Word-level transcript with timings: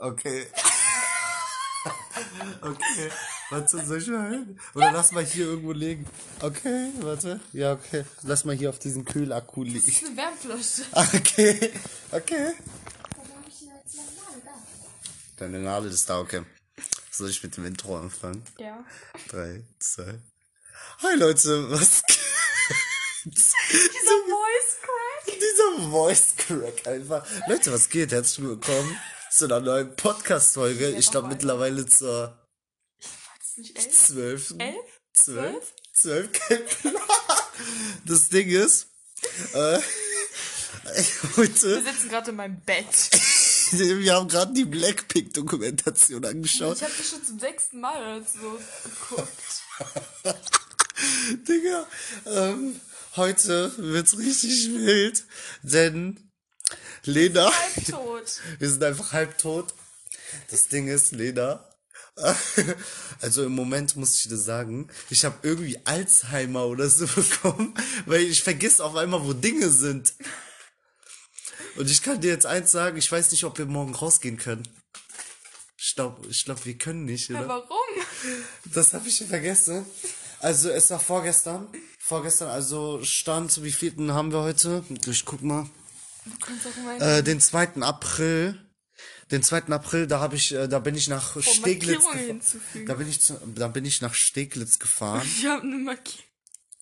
Okay. 0.00 0.46
okay. 2.62 3.10
Warte, 3.50 3.84
soll 3.84 3.98
ich 3.98 4.06
mal 4.06 4.30
hin? 4.30 4.58
Oder 4.74 4.92
lass 4.92 5.12
mal 5.12 5.22
hier 5.22 5.44
irgendwo 5.44 5.72
liegen. 5.72 6.06
Okay, 6.40 6.90
warte. 7.00 7.38
Ja, 7.52 7.74
okay. 7.74 8.06
Lass 8.22 8.46
mal 8.46 8.56
hier 8.56 8.70
auf 8.70 8.78
diesen 8.78 9.04
Kühlakku 9.04 9.62
Das 9.62 9.74
liegen. 9.74 9.88
ist 9.88 10.02
eine 10.06 10.16
Wärmflasche. 10.16 10.84
Okay. 11.18 11.70
Okay. 12.12 12.54
Deine 15.36 15.58
Nadel 15.58 15.90
ist 15.90 16.08
da, 16.08 16.20
okay. 16.20 16.44
Soll 17.10 17.28
ich 17.28 17.42
mit 17.42 17.58
dem 17.58 17.66
Intro 17.66 17.98
anfangen? 17.98 18.42
Ja. 18.58 18.82
Drei, 19.28 19.62
zwei. 19.78 20.18
Hi 21.02 21.14
Leute, 21.16 21.70
was 21.70 22.02
geht? 22.04 22.18
Dieser 23.26 24.18
Voice 24.30 24.78
Crack. 24.80 25.26
Dieser 25.38 25.90
Voice 25.90 26.34
Crack 26.38 26.86
einfach. 26.86 27.26
Leute, 27.48 27.70
was 27.72 27.90
geht? 27.90 28.12
Herzlich 28.12 28.46
willkommen 28.46 28.96
zu 29.30 29.44
einer 29.44 29.60
neuen 29.60 29.94
Podcast-Folge. 29.94 30.90
Ich 30.90 31.10
glaube 31.10 31.28
mittlerweile 31.28 31.86
zur 31.86 32.12
War 32.12 32.48
das 33.38 33.56
nicht 33.56 33.76
elf? 33.78 33.90
zwölften. 34.06 34.58
Zwölf? 35.12 35.72
Zwölf? 35.92 36.30
Plan. 36.32 36.94
Das 38.06 38.28
Ding 38.28 38.48
ist, 38.48 38.88
äh, 39.54 39.78
Wir 40.82 41.36
heute, 41.36 41.82
sitzen 41.82 42.08
gerade 42.08 42.30
in 42.30 42.36
meinem 42.36 42.60
Bett. 42.62 42.86
wir 43.70 44.14
haben 44.14 44.28
gerade 44.28 44.52
die 44.52 44.64
Blackpink-Dokumentation 44.64 46.24
angeschaut. 46.24 46.78
Ich 46.78 46.82
habe 46.82 46.92
das 46.96 47.10
schon 47.10 47.24
zum 47.24 47.38
sechsten 47.38 47.80
Mal 47.80 48.00
oder 48.02 48.26
so 48.26 48.58
geguckt. 48.84 49.62
Digga, 51.48 51.86
ähm, 52.26 52.80
heute 53.16 53.72
wird's 53.76 54.18
richtig 54.18 54.70
wild, 54.72 55.24
denn 55.62 56.29
Lena, 57.04 57.50
Halbtot. 57.52 58.40
wir 58.58 58.70
sind 58.70 58.82
einfach 58.84 59.12
halbtot. 59.12 59.74
Das 60.50 60.68
Ding 60.68 60.88
ist, 60.88 61.12
Lena, 61.12 61.64
also 63.20 63.44
im 63.44 63.52
Moment 63.52 63.96
muss 63.96 64.16
ich 64.16 64.28
dir 64.28 64.36
sagen, 64.36 64.88
ich 65.08 65.24
habe 65.24 65.36
irgendwie 65.42 65.80
Alzheimer 65.84 66.66
oder 66.66 66.88
so 66.88 67.06
bekommen, 67.14 67.74
weil 68.06 68.22
ich 68.22 68.42
vergiss 68.42 68.80
auf 68.80 68.96
einmal, 68.96 69.24
wo 69.24 69.32
Dinge 69.32 69.70
sind. 69.70 70.12
Und 71.76 71.90
ich 71.90 72.02
kann 72.02 72.20
dir 72.20 72.30
jetzt 72.30 72.46
eins 72.46 72.72
sagen, 72.72 72.96
ich 72.96 73.10
weiß 73.10 73.30
nicht, 73.30 73.44
ob 73.44 73.58
wir 73.58 73.66
morgen 73.66 73.94
rausgehen 73.94 74.36
können. 74.36 74.66
Ich 75.78 75.94
glaube, 75.94 76.26
ich 76.28 76.44
glaub, 76.44 76.64
wir 76.66 76.76
können 76.76 77.06
nicht, 77.06 77.30
oder? 77.30 77.40
Ja, 77.40 77.48
warum? 77.48 78.04
Das 78.66 78.92
habe 78.92 79.08
ich 79.08 79.16
schon 79.16 79.28
vergessen. 79.28 79.86
Also 80.40 80.68
es 80.68 80.90
war 80.90 81.00
vorgestern. 81.00 81.68
Vorgestern, 81.98 82.48
also 82.48 83.02
Stand, 83.02 83.62
wie 83.62 83.72
vielten 83.72 84.12
haben 84.12 84.32
wir 84.32 84.42
heute? 84.42 84.84
Ich 85.06 85.24
guck 85.24 85.42
mal. 85.42 85.70
Äh, 86.98 87.22
den 87.22 87.40
2. 87.40 87.82
April. 87.82 88.58
Den 89.30 89.42
2. 89.42 89.68
April, 89.68 90.06
da 90.06 90.20
habe 90.20 90.36
ich, 90.36 90.52
äh, 90.52 90.66
da 90.66 90.80
bin 90.80 90.96
ich 90.96 91.08
nach 91.08 91.40
Steglitz 91.40 92.02
Markierungen 92.02 92.40
gefahren. 92.40 92.86
Da 92.86 92.94
bin 92.94 93.08
ich 93.08 93.20
zu, 93.20 93.40
da 93.54 93.68
bin 93.68 93.84
ich 93.84 94.00
nach 94.00 94.14
Steglitz 94.14 94.78
gefahren. 94.78 95.22
Ich 95.24 95.46
habe 95.46 95.62
eine 95.62 95.76
Markierung. 95.76 96.24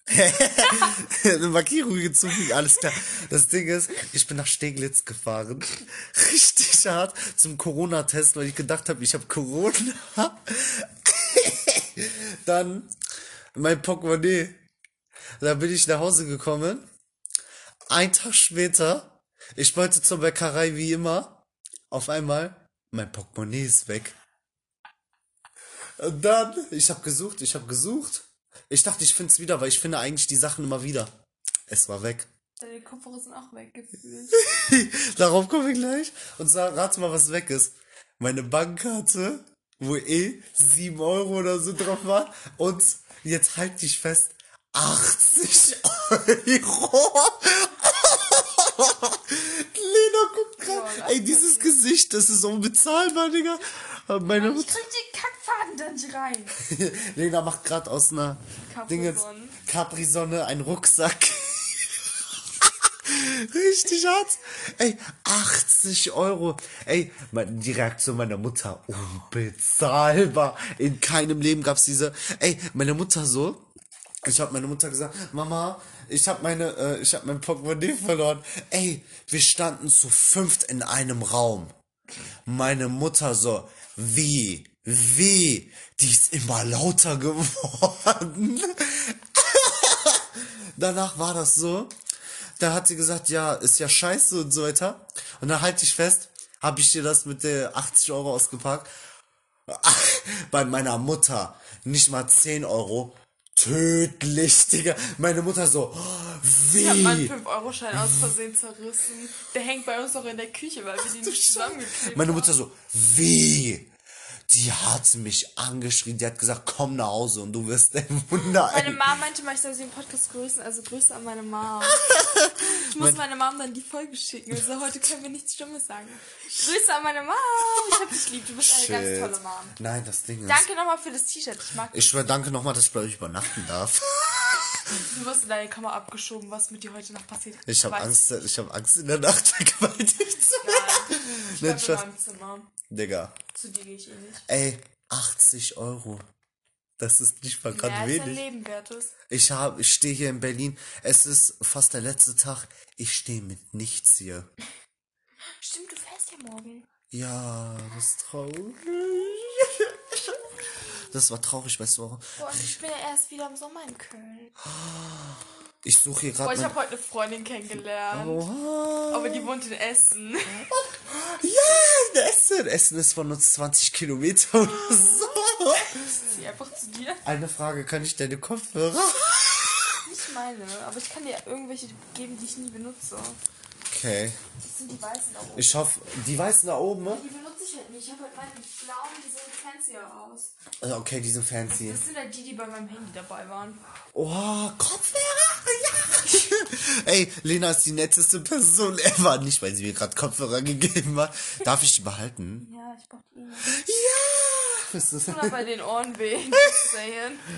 Eine 1.25 1.48
Markierung 1.48 1.98
hinzufügen, 1.98 2.53
alles 2.53 2.77
klar. 2.77 2.92
Das 3.28 3.48
Ding 3.48 3.69
ist, 3.69 3.91
ich 4.12 4.27
bin 4.27 4.39
nach 4.39 4.47
Steglitz 4.47 5.05
gefahren. 5.05 5.62
Richtig 6.33 6.86
hart 6.86 7.14
zum 7.36 7.58
Corona-Test, 7.58 8.36
weil 8.36 8.47
ich 8.47 8.55
gedacht 8.55 8.89
habe, 8.89 9.05
ich 9.05 9.12
habe 9.14 9.27
Corona. 9.27 9.75
Dann 12.47 12.89
mein 13.55 13.83
Portemonnaie. 13.83 14.55
Da 15.41 15.55
bin 15.55 15.73
ich 15.73 15.86
nach 15.86 15.98
Hause 15.98 16.27
gekommen. 16.27 16.78
Ein 17.89 18.12
Tag 18.12 18.34
später, 18.34 19.17
ich 19.56 19.77
wollte 19.77 20.02
zur 20.02 20.18
Bäckerei 20.18 20.77
wie 20.77 20.92
immer. 20.92 21.44
Auf 21.91 22.08
einmal, 22.08 22.54
mein 22.91 23.10
Portemonnaie 23.10 23.64
ist 23.64 23.88
weg. 23.88 24.14
Und 25.98 26.24
dann, 26.24 26.55
ich 26.70 26.90
habe 26.90 27.00
gesucht, 27.02 27.42
ich 27.42 27.55
habe 27.55 27.66
gesucht. 27.66 28.24
Ich 28.68 28.82
dachte, 28.82 29.05
ich 29.05 29.14
finde 29.14 29.32
es 29.32 29.40
wieder, 29.40 29.60
weil 29.60 29.68
ich 29.68 29.80
finde 29.80 29.98
eigentlich 29.98 30.27
die 30.27 30.36
Sachen 30.36 30.64
immer 30.64 30.83
wieder. 30.83 31.08
Es 31.67 31.89
war 31.89 32.02
weg. 32.02 32.27
Deine 32.61 32.80
Kopfhörer 32.80 33.20
sind 33.20 33.33
auch 33.33 33.52
weggefühlt. 33.52 34.30
Darauf 35.18 35.48
komme 35.48 35.70
ich 35.73 35.78
gleich. 35.78 36.12
Und 36.39 36.48
sag, 36.48 36.77
rate 36.77 37.00
mal, 37.00 37.12
was 37.12 37.30
weg 37.30 37.50
ist. 37.50 37.74
Meine 38.18 38.42
Bankkarte, 38.42 39.44
wo 39.78 39.96
eh 39.96 40.42
7 40.55 41.00
Euro 41.00 41.39
oder 41.39 41.61
so 41.61 41.73
drauf 41.73 42.05
war. 42.05 42.34
Und 42.56 42.83
jetzt 43.23 43.56
halt 43.56 43.80
dich 43.80 43.98
fest, 44.00 44.30
80 44.73 45.77
Euro. 46.11 47.30
Lena 49.74 50.23
guckt 50.34 50.67
Boah, 50.67 50.90
gerade. 50.96 51.12
Ey, 51.12 51.20
dieses 51.20 51.58
Gesicht, 51.88 52.12
das 52.12 52.28
ist 52.28 52.44
unbezahlbar, 52.44 53.30
Digga. 53.30 53.58
Meine 54.20 54.50
Ich 54.50 54.66
krieg 54.66 54.84
den 54.84 55.12
Kackfaden 55.12 55.76
da 55.78 55.90
nicht 55.90 56.14
rein. 56.14 56.36
Lena 57.16 57.40
macht 57.42 57.64
gerade 57.64 57.90
aus 57.90 58.12
einer 58.12 58.36
Capri-Sonne. 58.74 59.48
Capri-Sonne 59.66 60.44
einen 60.44 60.60
Rucksack. 60.60 61.16
Richtig 63.54 64.04
hart. 64.06 64.38
Ey, 64.78 64.98
80 65.24 66.12
Euro. 66.12 66.58
Ey, 66.84 67.10
die 67.32 67.72
Reaktion 67.72 68.18
meiner 68.18 68.36
Mutter, 68.36 68.84
unbezahlbar. 68.86 70.58
In 70.76 71.00
keinem 71.00 71.40
Leben 71.40 71.62
gab's 71.62 71.86
diese. 71.86 72.12
Ey, 72.38 72.58
meine 72.74 72.92
Mutter 72.92 73.24
so. 73.24 73.62
Ich 74.26 74.40
habe 74.40 74.52
meine 74.52 74.66
Mutter 74.66 74.90
gesagt, 74.90 75.14
Mama, 75.32 75.80
ich 76.08 76.28
habe 76.28 76.42
meine, 76.42 76.76
äh, 76.76 77.00
ich 77.00 77.14
habe 77.14 77.26
mein 77.26 77.40
Portemonnaie 77.40 77.94
verloren. 77.94 78.42
Ey, 78.70 79.02
wir 79.28 79.40
standen 79.40 79.88
zu 79.88 80.10
fünft 80.10 80.64
in 80.64 80.82
einem 80.82 81.22
Raum. 81.22 81.68
Meine 82.45 82.89
Mutter 82.89 83.35
so, 83.35 83.69
wie, 83.96 84.64
wie, 84.85 85.73
die 86.01 86.11
ist 86.11 86.33
immer 86.33 86.64
lauter 86.64 87.17
geworden. 87.17 88.61
Danach 90.77 91.18
war 91.18 91.35
das 91.35 91.57
so, 91.57 91.89
da 92.58 92.73
hat 92.73 92.89
sie 92.89 92.97
gesagt, 92.97 93.29
ja, 93.29 93.55
ist 93.55 93.79
ja 93.79 93.89
scheiße 93.89 94.41
und 94.41 94.52
so 94.52 94.63
weiter. 94.63 95.07
Und 95.41 95.48
dann 95.48 95.61
halte 95.61 95.85
ich 95.85 95.95
fest, 95.95 96.29
habe 96.61 96.80
ich 96.80 96.92
dir 96.92 97.02
das 97.02 97.27
mit 97.27 97.42
der 97.42 97.77
80 97.77 98.13
Euro 98.13 98.35
ausgepackt. 98.35 98.89
Bei 100.51 100.64
meiner 100.64 100.98
Mutter 100.98 101.55
nicht 101.85 102.11
mal 102.11 102.27
10 102.27 102.64
Euro. 102.64 103.14
Tödlich, 103.63 104.67
Digga. 104.69 104.95
Meine 105.19 105.42
Mutter 105.42 105.67
so, 105.67 105.95
Ich 106.74 106.89
hab 106.89 106.96
meinen 106.98 107.24
wie? 107.24 107.30
5-Euro-Schein 107.33 107.96
aus 107.96 108.11
Versehen 108.20 108.55
zerrissen. 108.55 109.29
Der 109.55 109.63
hängt 109.63 109.86
bei 109.86 110.02
uns 110.02 110.14
noch 110.14 110.24
in 110.24 110.36
der 110.36 110.46
Küche, 110.52 110.85
weil 110.85 110.96
wir 110.96 111.13
die 111.13 111.29
nicht 111.29 111.45
zusammengeklebt 111.45 112.17
Meine 112.17 112.29
haben. 112.29 112.36
Mutter 112.36 112.52
so, 112.52 112.70
wie? 112.92 113.86
Die 114.53 114.73
hat 114.73 115.14
mich 115.17 115.59
angeschrien, 115.59 116.17
die 116.17 116.25
hat 116.25 116.39
gesagt, 116.39 116.63
komm 116.64 116.97
nach 116.97 117.09
Hause 117.09 117.42
und 117.42 117.53
du 117.53 117.67
wirst 117.67 117.95
ein 117.97 118.25
Wunder. 118.31 118.70
Meine 118.73 118.92
Mom 118.92 119.20
meinte 119.20 119.42
mal, 119.42 119.55
ich 119.55 119.61
soll 119.61 119.75
sie 119.75 119.83
im 119.83 119.91
Podcast 119.91 120.33
grüßen, 120.33 120.63
also 120.63 120.81
Grüße 120.81 121.14
an 121.14 121.23
meine 121.25 121.42
Mom. 121.42 121.83
Ich 122.89 122.97
muss 122.97 123.13
meine 123.13 123.36
Mom 123.36 123.59
dann 123.59 123.75
die 123.75 123.83
Folge 123.83 124.17
schicken. 124.17 124.53
Also 124.55 124.81
heute 124.81 125.01
können 125.01 125.23
wir 125.23 125.29
nichts 125.29 125.53
Stummes 125.53 125.86
sagen. 125.86 126.09
Grüße 126.64 126.95
an 126.95 127.03
meine 127.03 127.23
Mom. 127.25 127.35
Ich 127.91 128.00
hab 128.00 128.11
dich 128.11 128.31
lieb. 128.31 128.47
Du 128.47 128.56
bist 128.56 128.75
eine 128.75 128.87
ganz 128.87 129.20
tolle 129.20 129.43
Mom. 129.43 129.69
Nein, 129.81 130.03
das 130.06 130.23
Ding 130.23 130.41
ist. 130.41 130.49
Danke 130.49 130.75
nochmal 130.75 130.97
für 130.97 131.11
das 131.11 131.26
T-Shirt. 131.26 131.59
Ich 131.62 131.75
mag 131.75 131.91
Ich 131.93 132.06
schwör, 132.06 132.25
danke 132.25 132.50
nochmal, 132.50 132.73
dass 132.73 132.85
ich 132.85 132.93
bei 132.93 133.00
euch 133.00 133.17
übernachten 133.17 133.67
darf. 133.69 134.00
Du 135.19 135.26
wirst 135.26 135.43
in 135.43 135.50
deine 135.50 135.69
Kammer 135.69 135.93
abgeschoben, 135.93 136.50
was 136.50 136.70
mit 136.70 136.82
dir 136.82 136.94
heute 136.94 137.12
noch 137.12 137.26
passiert. 137.26 137.56
Ich 137.67 137.85
habe 137.85 137.97
Angst, 137.99 138.31
ich 138.31 138.59
habe 138.59 138.73
Angst 138.73 138.97
in 138.97 139.09
der 139.09 139.19
Nacht 139.19 139.47
vergewaltigt 139.49 140.43
zu 140.43 140.56
werden. 140.67 141.76
Ich 141.76 141.82
Spaß. 141.82 142.00
meinem 142.00 142.17
Zimmer. 142.17 142.61
Digga. 142.90 143.34
Zu 143.54 143.70
dir 143.70 143.84
gehe 143.84 143.96
ich 143.96 144.08
eh 144.08 144.14
nicht. 144.14 144.43
Ey, 144.46 144.78
80 145.08 145.76
Euro. 145.76 146.19
Das 146.99 147.20
ist 147.20 147.44
nicht 147.44 147.62
mal 147.62 147.75
gerade 147.75 147.94
dein 147.94 148.08
wenig. 148.08 148.37
Leben 148.37 148.66
wert 148.66 148.90
ist. 148.90 149.12
Ich 149.28 149.50
hab, 149.52 149.78
ich 149.78 149.87
stehe 149.87 150.14
hier 150.14 150.31
in 150.31 150.40
Berlin. 150.40 150.76
Es 151.02 151.26
ist 151.26 151.56
fast 151.62 151.94
der 151.94 152.00
letzte 152.00 152.34
Tag. 152.34 152.66
Ich 152.96 153.12
stehe 153.12 153.40
mit 153.40 153.72
nichts 153.72 154.16
hier. 154.16 154.49
Stimmt, 155.60 155.93
du 155.93 155.96
fährst 155.96 156.32
ja 156.32 156.50
morgen. 156.50 156.84
Ja, 157.10 157.79
das 157.94 158.05
ist 158.05 158.20
traurig. 158.20 158.75
Das 161.12 161.31
war 161.31 161.40
traurig, 161.40 161.78
weißt 161.81 161.99
du 161.99 162.02
warum? 162.02 162.19
Boah, 162.38 162.46
und 162.49 162.62
ich 162.62 162.78
bin 162.78 162.90
ja 162.90 163.10
erst 163.10 163.31
wieder 163.31 163.49
im 163.49 163.56
Sommer 163.56 163.81
in 163.87 163.96
Köln. 163.96 164.50
Ich 165.84 165.96
suche 165.99 166.20
hier 166.22 166.32
Boah, 166.32 166.38
gerade 166.44 166.55
ich 166.55 166.60
mein... 166.60 166.70
habe 166.70 166.81
heute 166.81 166.88
eine 166.90 166.99
Freundin 166.99 167.44
kennengelernt. 167.44 168.26
Oha. 168.26 169.16
Aber 169.16 169.28
die 169.31 169.44
wohnt 169.44 169.64
in 169.66 169.72
Essen. 169.72 170.37
Ja, 171.40 171.50
in 172.12 172.28
Essen. 172.28 172.66
Essen 172.66 172.99
ist 172.99 173.12
von 173.12 173.31
uns 173.31 173.52
20 173.55 173.93
Kilometer 173.93 174.60
oder 174.60 174.70
so. 174.90 175.26
Sie 176.37 176.46
einfach 176.46 176.72
zu 176.75 176.87
dir. 176.88 177.14
Eine 177.25 177.49
Frage, 177.49 177.84
kann 177.84 178.02
ich 178.02 178.16
deine 178.16 178.38
Kopfhörer? 178.38 179.00
Nicht 180.10 180.34
meine, 180.34 180.64
aber 180.87 180.99
ich 180.99 181.08
kann 181.08 181.25
dir 181.25 181.37
irgendwelche 181.46 181.87
geben, 182.14 182.37
die 182.38 182.44
ich 182.44 182.56
nie 182.58 182.70
benutze. 182.70 183.16
Okay. 183.99 184.33
Das 184.62 184.79
sind 184.79 184.93
die 184.93 185.03
weißen 185.03 185.33
da 185.35 185.41
oben. 185.41 185.59
Ich 185.59 185.75
hoffe, 185.75 186.00
die 186.27 186.39
weißen 186.39 186.67
da 186.69 186.79
oben, 186.79 187.03
ne? 187.05 187.19
Die 187.25 187.29
benutze 187.29 187.65
ich 187.65 187.77
halt 187.77 187.91
nicht. 187.91 188.06
Ich 188.06 188.12
habe 188.12 188.23
halt 188.23 188.37
meine 188.37 188.50
blauen, 188.53 189.09
die 189.19 189.29
sehen 189.31 189.53
fancier 189.62 190.00
aus. 190.06 190.50
Also, 190.81 190.97
Okay, 190.97 191.21
die 191.21 191.31
sind 191.31 191.45
fancy. 191.45 191.91
Das 191.91 192.05
sind 192.06 192.17
halt 192.17 192.37
die, 192.37 192.45
die 192.45 192.55
bei 192.55 192.67
meinem 192.67 192.89
Handy 192.89 193.11
dabei 193.12 193.49
waren. 193.49 193.77
Oh, 194.12 194.71
Kopfhörer, 194.79 195.23
ja. 195.83 197.03
Ey, 197.12 197.33
Lena 197.43 197.71
ist 197.73 197.83
die 197.87 197.93
netteste 197.93 198.41
Person 198.41 198.99
ever. 198.99 199.39
Nicht, 199.39 199.61
weil 199.62 199.75
sie 199.75 199.85
mir 199.85 199.93
gerade 199.93 200.15
Kopfhörer 200.17 200.62
gegeben 200.62 201.19
hat. 201.19 201.35
Darf 201.65 201.83
ich 201.83 201.97
die 201.97 202.03
behalten? 202.03 202.69
Ja, 202.73 202.79
Ja, 202.79 202.97
ich 203.01 203.09
brauch 203.09 203.19
die. 203.35 203.41
Ja! 203.41 204.38
Was 204.93 205.12
ist 205.12 205.29
das? 205.29 205.37
Oder 205.37 205.50
bei 205.50 205.64
den 205.64 205.81
Ohren 205.81 206.19
weh. 206.19 206.38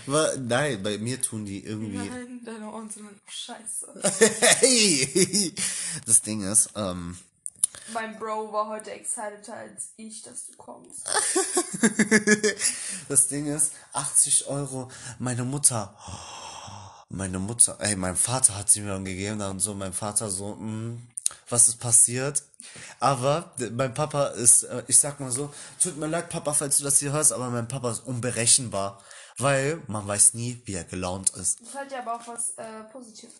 Nein, 0.41 0.82
bei 0.82 0.99
mir 0.99 1.21
tun 1.23 1.44
die 1.44 1.65
irgendwie. 1.65 1.97
Nein, 1.97 2.41
deine 2.44 2.71
Ohren 2.71 2.91
sind 2.91 3.09
scheiße. 3.29 3.87
Hey! 4.61 5.55
Das 6.06 6.23
Ding 6.23 6.43
ist, 6.43 6.71
ähm, 6.77 7.17
Mein 7.93 8.19
Bro 8.19 8.53
war 8.53 8.69
heute 8.69 8.91
excited 8.91 9.49
als 9.49 9.91
ich, 9.97 10.23
dass 10.23 10.47
du 10.47 10.56
kommst. 10.56 11.09
das 13.09 13.29
Ding 13.29 13.47
ist, 13.47 13.73
80 13.93 14.47
Euro, 14.49 14.91
meine 15.19 15.44
Mutter, 15.44 15.94
meine 17.09 17.38
Mutter, 17.38 17.76
ey, 17.81 17.97
mein 17.97 18.17
Vater 18.17 18.56
hat 18.56 18.71
sie 18.71 18.81
mir 18.81 18.91
dann 18.91 19.05
gegeben, 19.05 19.38
dann 19.38 19.61
so, 19.61 19.75
mein 19.75 19.93
Vater 19.93 20.31
so, 20.31 20.56
hm, 20.56 21.00
was 21.49 21.69
ist 21.69 21.79
passiert? 21.81 22.43
Aber 22.99 23.53
mein 23.73 23.95
Papa 23.95 24.27
ist, 24.29 24.65
äh, 24.65 24.83
ich 24.87 24.99
sag 24.99 25.21
mal 25.21 25.31
so, 25.31 25.53
tut 25.81 25.97
mir 25.97 26.07
leid, 26.07 26.29
Papa, 26.29 26.53
falls 26.53 26.79
du 26.79 26.85
das 26.85 26.99
hier 26.99 27.12
hörst, 27.12 27.33
aber 27.33 27.51
mein 27.51 27.69
Papa 27.69 27.91
ist 27.91 28.01
unberechenbar, 28.07 29.03
weil 29.39 29.83
man 29.87 30.07
weiß 30.07 30.35
nie, 30.35 30.61
wie 30.65 30.75
er 30.75 30.85
gelaunt 30.85 31.31
ist. 31.31 31.61
Ich 31.61 31.75
halte 31.75 31.95
dir 31.95 32.01
aber 32.01 32.17
auch 32.17 32.27
was 32.29 32.51
äh, 32.57 32.85
Positives. 32.93 33.35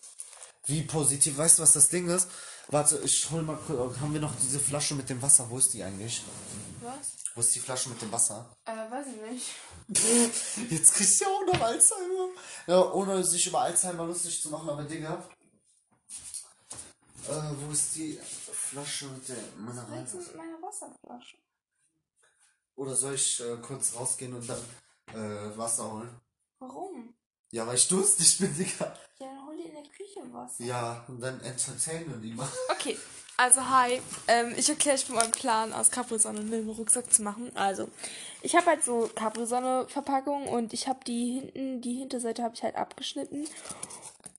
Wie 0.67 0.83
positiv, 0.83 1.39
weißt 1.39 1.59
du, 1.59 1.63
was 1.63 1.73
das 1.73 1.89
Ding 1.89 2.09
ist? 2.09 2.29
Warte, 2.69 3.01
ich 3.05 3.29
hol 3.31 3.43
mal 3.43 3.59
kurz, 3.67 3.99
haben 3.99 4.13
wir 4.13 4.21
noch 4.21 4.35
diese 4.41 4.61
Flasche 4.61 4.95
mit 4.95 5.09
dem 5.11 5.21
Wasser, 5.21 5.47
wo 5.49 5.59
ist 5.59 5.73
die 5.75 5.83
eigentlich? 5.83 6.23
Was? 6.81 7.21
Wo 7.35 7.41
ist 7.41 7.55
die 7.55 7.61
Flasche 7.61 7.89
mit 7.89 8.01
dem 8.03 8.13
Wasser? 8.13 8.49
Äh, 8.65 8.91
weiß 8.91 9.07
ich 9.09 9.31
nicht. 9.31 9.47
Jetzt 10.71 10.95
kriegst 10.95 11.21
du 11.21 11.25
ja 11.25 11.31
auch 11.31 11.53
noch 11.53 11.61
Alzheimer. 11.61 12.29
Ja, 12.67 12.93
ohne 12.93 13.25
sich 13.25 13.47
über 13.47 13.61
Alzheimer 13.63 14.05
lustig 14.05 14.41
zu 14.41 14.51
machen, 14.51 14.69
aber 14.69 14.85
Digga. 14.85 15.25
Äh, 17.29 17.33
wo 17.67 17.73
ist 17.73 17.95
die 17.97 18.19
Flasche 18.53 19.07
mit 19.07 19.29
der 19.29 19.37
Was 19.37 19.57
Mineral? 19.75 19.99
willst 19.99 20.15
du 20.15 20.19
mit 20.19 20.37
meiner 20.37 20.63
Wasserflasche? 20.63 21.37
Oder 22.77 22.95
soll 22.97 23.15
ich 23.15 23.41
äh, 23.41 23.57
kurz 23.63 23.95
rausgehen 23.95 24.35
und 24.35 24.49
dann 24.49 24.61
äh, 25.15 25.57
Wasser 25.59 25.93
holen? 25.93 26.21
Warum? 26.59 27.15
Ja, 27.51 27.67
weil 27.67 27.75
ich 27.77 27.89
durstig 27.89 28.39
bin, 28.39 28.55
Digga. 28.57 28.97
Ja, 29.19 29.27
dann 29.27 29.47
hol 29.47 29.57
dir 29.57 29.67
in 29.67 29.75
der 29.75 29.83
Küche 29.83 30.21
was. 30.33 30.59
Ja, 30.61 31.05
und 31.09 31.21
dann 31.21 31.41
entertain 31.41 32.09
wir 32.09 32.17
lieber. 32.17 32.49
Okay, 32.71 32.97
also 33.37 33.69
hi. 33.69 34.01
Ähm, 34.29 34.55
ich 34.57 34.69
erkläre 34.69 34.97
euch 34.97 35.05
von 35.05 35.17
meinem 35.17 35.33
Plan 35.33 35.73
aus 35.75 35.91
Capri-Sonne 35.91 36.41
einen 36.41 36.71
Rucksack 36.71 37.13
zu 37.13 37.23
machen. 37.23 37.55
Also, 37.57 37.89
ich 38.41 38.55
habe 38.57 38.67
halt 38.67 38.83
so 38.85 39.11
Capri-Sonne-Verpackung 39.15 40.49
und 40.49 40.73
ich 40.73 40.89
habe 40.89 41.01
die 41.05 41.41
hinten, 41.41 41.83
die 41.83 41.95
Hinterseite 41.99 42.43
habe 42.43 42.55
ich 42.55 42.63
halt 42.63 42.77
abgeschnitten. 42.77 43.47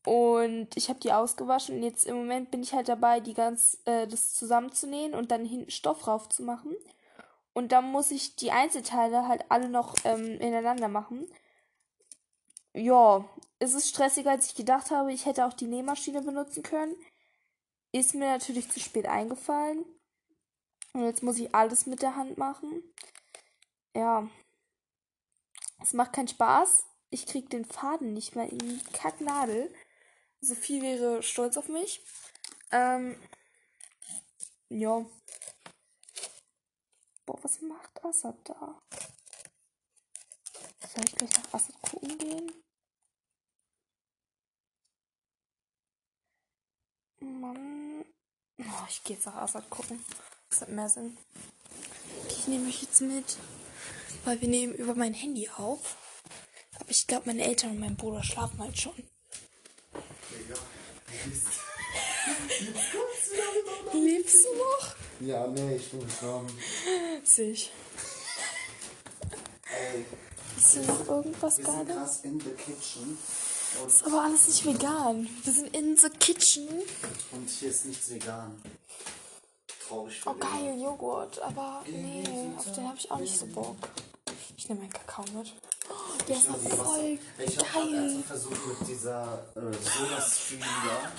Und 0.03 0.75
ich 0.75 0.89
habe 0.89 0.99
die 0.99 1.13
ausgewaschen 1.13 1.77
und 1.77 1.83
jetzt 1.83 2.05
im 2.05 2.15
Moment 2.15 2.49
bin 2.49 2.63
ich 2.63 2.73
halt 2.73 2.89
dabei, 2.89 3.19
die 3.19 3.35
ganz, 3.35 3.77
äh, 3.85 4.07
das 4.07 4.33
zusammenzunähen 4.33 5.13
und 5.13 5.29
dann 5.29 5.45
hinten 5.45 5.69
Stoff 5.69 6.07
rauf 6.07 6.27
zu 6.27 6.43
machen. 6.43 6.75
Und 7.53 7.71
dann 7.71 7.91
muss 7.91 8.11
ich 8.11 8.35
die 8.35 8.51
Einzelteile 8.51 9.27
halt 9.27 9.45
alle 9.49 9.69
noch 9.69 9.95
ähm, 10.05 10.39
ineinander 10.39 10.87
machen. 10.87 11.27
Ja, 12.73 13.25
es 13.59 13.73
ist 13.73 13.89
stressiger, 13.89 14.31
als 14.31 14.47
ich 14.47 14.55
gedacht 14.55 14.89
habe. 14.89 15.13
Ich 15.13 15.25
hätte 15.25 15.45
auch 15.45 15.53
die 15.53 15.67
Nähmaschine 15.67 16.21
benutzen 16.21 16.63
können. 16.63 16.95
Ist 17.91 18.15
mir 18.15 18.31
natürlich 18.31 18.71
zu 18.71 18.79
spät 18.79 19.05
eingefallen. 19.05 19.85
Und 20.93 21.03
jetzt 21.03 21.23
muss 21.23 21.37
ich 21.37 21.53
alles 21.53 21.85
mit 21.85 22.01
der 22.01 22.15
Hand 22.15 22.37
machen. 22.37 22.83
Ja. 23.93 24.27
Es 25.81 25.93
macht 25.93 26.13
keinen 26.13 26.27
Spaß. 26.27 26.85
Ich 27.09 27.25
krieg 27.25 27.49
den 27.49 27.65
Faden 27.65 28.13
nicht 28.13 28.35
mal 28.35 28.47
in 28.47 28.59
die 28.59 28.79
Kacknadel. 28.93 29.73
Sophie 30.41 30.81
wäre 30.81 31.21
stolz 31.21 31.55
auf 31.57 31.67
mich. 31.67 32.01
Ähm. 32.71 33.15
Ja. 34.69 35.05
Boah, 37.25 37.43
was 37.43 37.61
macht 37.61 38.03
Assad 38.03 38.35
da? 38.43 38.81
Soll 40.93 41.05
ich 41.05 41.15
gleich 41.15 41.31
nach 41.31 41.53
Assad 41.53 41.81
gucken 41.81 42.17
gehen? 42.17 42.51
Mann. 47.19 48.05
Oh, 48.59 48.85
ich 48.89 49.03
gehe 49.03 49.15
jetzt 49.15 49.25
nach 49.27 49.35
Assad 49.35 49.69
gucken. 49.69 50.03
Das 50.49 50.61
hat 50.61 50.69
mehr 50.69 50.89
Sinn. 50.89 51.17
Ich 52.27 52.47
nehme 52.47 52.67
euch 52.67 52.81
jetzt 52.81 53.01
mit. 53.01 53.37
Weil 54.25 54.41
wir 54.41 54.49
nehmen 54.49 54.73
über 54.73 54.95
mein 54.95 55.13
Handy 55.13 55.47
auf. 55.49 55.97
Aber 56.79 56.89
ich 56.89 57.07
glaube, 57.07 57.27
meine 57.27 57.43
Eltern 57.43 57.71
und 57.71 57.79
mein 57.79 57.95
Bruder 57.95 58.23
schlafen 58.23 58.59
halt 58.59 58.77
schon. 58.77 59.10
Digga. 60.37 60.55
Lebst 63.93 64.45
du 64.45 64.57
noch? 64.57 64.95
Ja, 65.27 65.47
nee, 65.47 65.75
ich 65.75 65.89
bin 65.91 66.05
gestorben. 66.05 66.47
Sich. 67.23 67.71
Ey, 69.93 70.05
Ist 70.57 70.73
hier 70.73 70.81
noch 70.83 71.07
irgendwas 71.07 71.57
wir 71.57 71.65
sind 71.65 71.75
gerade? 71.75 71.93
krass 71.93 72.19
in 72.23 72.39
the 72.39 72.49
kitchen. 72.51 73.17
Und, 73.81 73.87
Ist 73.87 74.03
aber 74.05 74.23
alles 74.23 74.47
nicht 74.47 74.65
vegan. 74.65 75.29
Wir 75.43 75.53
sind 75.53 75.75
in 75.75 75.97
the 75.97 76.09
kitchen. 76.09 76.67
und 77.31 77.49
hier 77.49 77.69
ist 77.69 77.85
nichts 77.85 78.09
vegan. 78.09 78.61
Traurig 79.87 80.21
Oh, 80.25 80.33
geil, 80.33 80.79
Joghurt. 80.81 81.39
Aber 81.39 81.83
nee, 81.87 82.23
auf 82.57 82.71
den 82.73 82.87
habe 82.87 82.97
ich 82.97 83.09
auch 83.11 83.19
nicht 83.19 83.37
so 83.37 83.45
Bock. 83.47 83.77
Ich 84.57 84.67
nehme 84.69 84.81
meinen 84.81 84.93
Kakao 84.93 85.25
mit. 85.33 85.53
Der 86.31 86.37
ist 86.37 86.47
noch 86.47 86.85
voll 86.85 87.19
Ich 87.39 87.57
habe 87.57 87.67
gerade 87.67 87.95
ernsthaft 87.97 88.27
versucht 88.27 88.67
mit 88.67 88.87
dieser 88.87 89.45
äh, 89.53 89.59
Soda-Stream 89.59 90.61
da. 90.61 91.11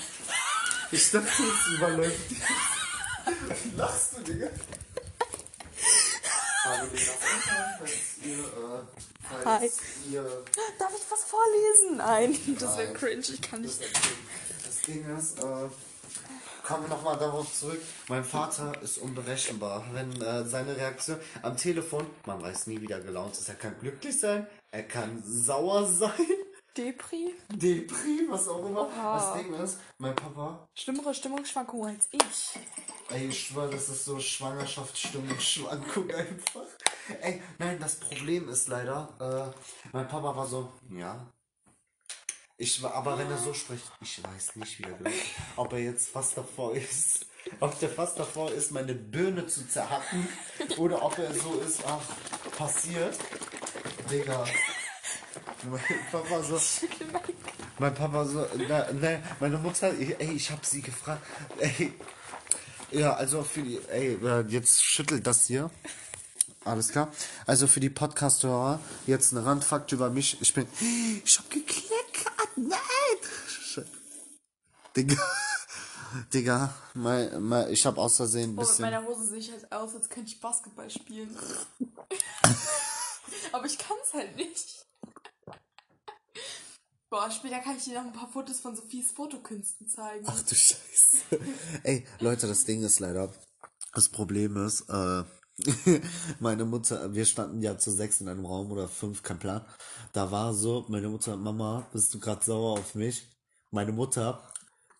Ich 0.91 1.11
dachte, 1.11 1.29
es 1.29 1.77
überläuft. 1.77 2.31
Wie 2.31 3.77
lachst 3.77 4.17
du, 4.17 4.23
Digga? 4.23 4.47
Hallo, 6.65 6.87
Digga. 6.87 7.13
Falls 7.79 7.93
ihr, 8.25 8.39
äh, 8.39 9.43
falls 9.43 9.81
ihr 10.11 10.45
Darf 10.79 10.93
ich 10.97 11.11
was 11.11 11.25
vorlesen? 11.25 11.97
Nein, 11.99 12.57
das 12.59 12.79
wäre 12.79 12.89
Nein. 12.89 12.97
cringe. 12.97 13.21
Ich 13.21 13.43
kann 13.43 13.63
das, 13.63 13.81
nicht. 13.81 13.93
das 14.65 14.81
Ding 14.81 15.19
ist, 15.19 15.41
äh, 15.41 15.43
kommen 16.67 16.85
wir 16.85 16.89
nochmal 16.89 17.19
darauf 17.19 17.53
zurück. 17.53 17.83
Mein 18.09 18.25
Vater 18.25 18.81
ist 18.81 18.97
unberechenbar. 18.97 19.85
Wenn 19.93 20.23
äh, 20.23 20.47
seine 20.47 20.75
Reaktion 20.75 21.19
am 21.43 21.59
Telefon, 21.59 22.07
man 22.25 22.41
weiß 22.43 22.67
nie, 22.69 22.81
wie 22.81 22.87
der 22.87 23.01
gelaunt 23.01 23.37
ist. 23.37 23.51
Er 23.51 23.57
kann 23.57 23.79
glücklich 23.79 24.19
sein, 24.19 24.47
er 24.73 24.83
kann 24.83 25.23
sauer 25.25 25.87
sein, 25.87 26.11
Depri? 26.77 27.35
Depri, 27.51 28.27
was 28.31 28.49
auch 28.49 28.65
immer. 28.65 28.87
Oha. 28.89 29.17
Das 29.17 29.35
Ding 29.35 29.53
ist, 29.55 29.79
mein 29.99 30.17
Papa, 30.17 30.67
Schlimmere 30.75 31.15
Stimmungsschwankungen 31.15 31.95
als 31.95 32.09
ich. 32.11 32.59
ey, 33.11 33.29
ich 33.29 33.39
schwör, 33.47 33.69
das 33.71 33.91
ist 33.91 34.07
so 34.07 34.19
Schwangerschaftsstimmungsschwankung 34.19 36.11
einfach. 36.15 36.67
Ey, 37.21 37.43
nein, 37.59 37.79
das 37.79 37.97
Problem 37.97 38.49
ist 38.49 38.69
leider, 38.69 39.53
äh, 39.55 39.89
mein 39.93 40.09
Papa 40.09 40.35
war 40.35 40.47
so, 40.47 40.73
ja. 40.91 41.27
Ich 42.57 42.83
war, 42.83 42.95
aber 42.95 43.19
wenn 43.19 43.31
er 43.31 43.39
so 43.39 43.53
spricht, 43.53 43.85
ich 44.01 44.23
weiß 44.25 44.57
nicht, 44.57 44.79
wie 44.79 44.85
er 44.85 44.93
glaubt. 44.93 45.17
Ob 45.57 45.73
er 45.73 45.81
jetzt 45.81 46.09
fast 46.09 46.37
davor 46.39 46.75
ist, 46.75 47.27
ob 47.61 47.79
der 47.81 47.89
fast 47.89 48.19
davor 48.19 48.53
ist, 48.53 48.71
meine 48.71 48.95
Birne 48.95 49.47
zu 49.47 49.69
zerhacken, 49.69 50.27
oder 50.79 51.03
ob 51.03 51.19
er 51.19 51.35
so 51.35 51.61
ist, 51.61 51.85
ach, 51.85 52.01
passiert. 52.57 53.19
Digga. 54.11 54.45
Mein 55.65 55.81
Papa 56.11 56.43
so, 56.43 56.61
mein 57.79 57.95
Papa 57.95 58.25
so, 58.25 58.47
na, 58.69 58.93
ne, 58.93 59.23
meine 59.41 59.59
Mutter, 59.59 59.93
ich- 59.99 60.19
ey, 60.21 60.33
ich 60.33 60.51
hab 60.51 60.65
sie 60.67 60.83
gefragt, 60.83 61.23
ey, 61.59 61.93
ja, 62.91 63.15
also 63.15 63.43
für 63.45 63.63
die, 63.63 63.79
ey, 63.89 64.15
äh, 64.23 64.45
jetzt 64.49 64.83
schüttelt 64.85 65.27
das 65.27 65.47
hier. 65.47 65.71
Alles 66.65 66.89
klar. 66.91 67.11
Also 67.47 67.67
für 67.67 67.81
die 67.81 67.91
Podcast-Hörer, 67.91 68.79
jetzt 69.07 69.33
ein 69.33 69.39
Randfakt 69.39 69.91
über 69.93 70.11
mich. 70.11 70.41
Ich 70.41 70.53
bin, 70.55 70.67
ich 71.25 71.39
hab 71.39 71.49
gekleckert, 71.51 72.49
nein! 72.57 72.79
Digga, 74.97 75.17
Digga, 76.35 76.75
mein, 76.95 77.43
mein, 77.43 77.71
ich 77.73 77.87
hab 77.87 77.97
aus 77.99 78.17
Versehen 78.17 78.51
ein 78.51 78.55
mit 78.57 78.61
bisschen, 78.67 78.83
meiner 78.83 79.05
Hose 79.07 79.27
sehe 79.27 79.39
ich 79.39 79.51
halt 79.51 79.73
aus, 79.73 79.95
als 79.95 80.09
könnte 80.11 80.29
ich 80.31 80.39
Basketball 80.41 80.91
spielen. 80.91 81.35
Aber 83.53 83.67
ich 83.67 83.79
kann 83.79 83.97
es 84.03 84.15
halt 84.15 84.37
nicht. 84.37 84.87
Boah, 87.11 87.31
später 87.31 87.59
kann 87.59 87.77
ich 87.77 87.85
dir 87.85 87.95
noch 87.95 88.07
ein 88.07 88.13
paar 88.13 88.31
Fotos 88.31 88.61
von 88.61 88.75
Sophies 88.75 89.13
Fotokünsten 89.13 89.87
zeigen. 89.87 90.25
Ach 90.27 90.43
du 90.43 90.55
Scheiße. 90.55 91.39
Ey, 91.83 92.07
Leute, 92.21 92.47
das 92.47 92.65
Ding 92.65 92.83
ist 92.83 93.01
leider, 93.01 93.35
das 93.93 94.09
Problem 94.09 94.57
ist, 94.57 94.89
äh, 94.89 95.25
meine 96.41 96.65
Mutter, 96.65 97.13
wir 97.15 97.27
standen 97.27 97.61
ja 97.61 97.77
zu 97.77 97.91
sechs 97.91 98.21
in 98.21 98.29
einem 98.29 98.47
Raum 98.47 98.71
oder 98.71 98.89
fünf, 98.89 99.23
kein 99.23 99.39
Plan. 99.39 99.67
Da 100.13 100.31
war 100.31 100.55
so, 100.55 100.87
meine 100.89 101.09
Mutter, 101.09 101.37
Mama, 101.37 101.87
bist 101.93 102.15
du 102.15 102.19
gerade 102.19 102.45
sauer 102.45 102.79
auf 102.79 102.95
mich? 102.95 103.29
Meine 103.71 103.93
Mutter 103.93 104.51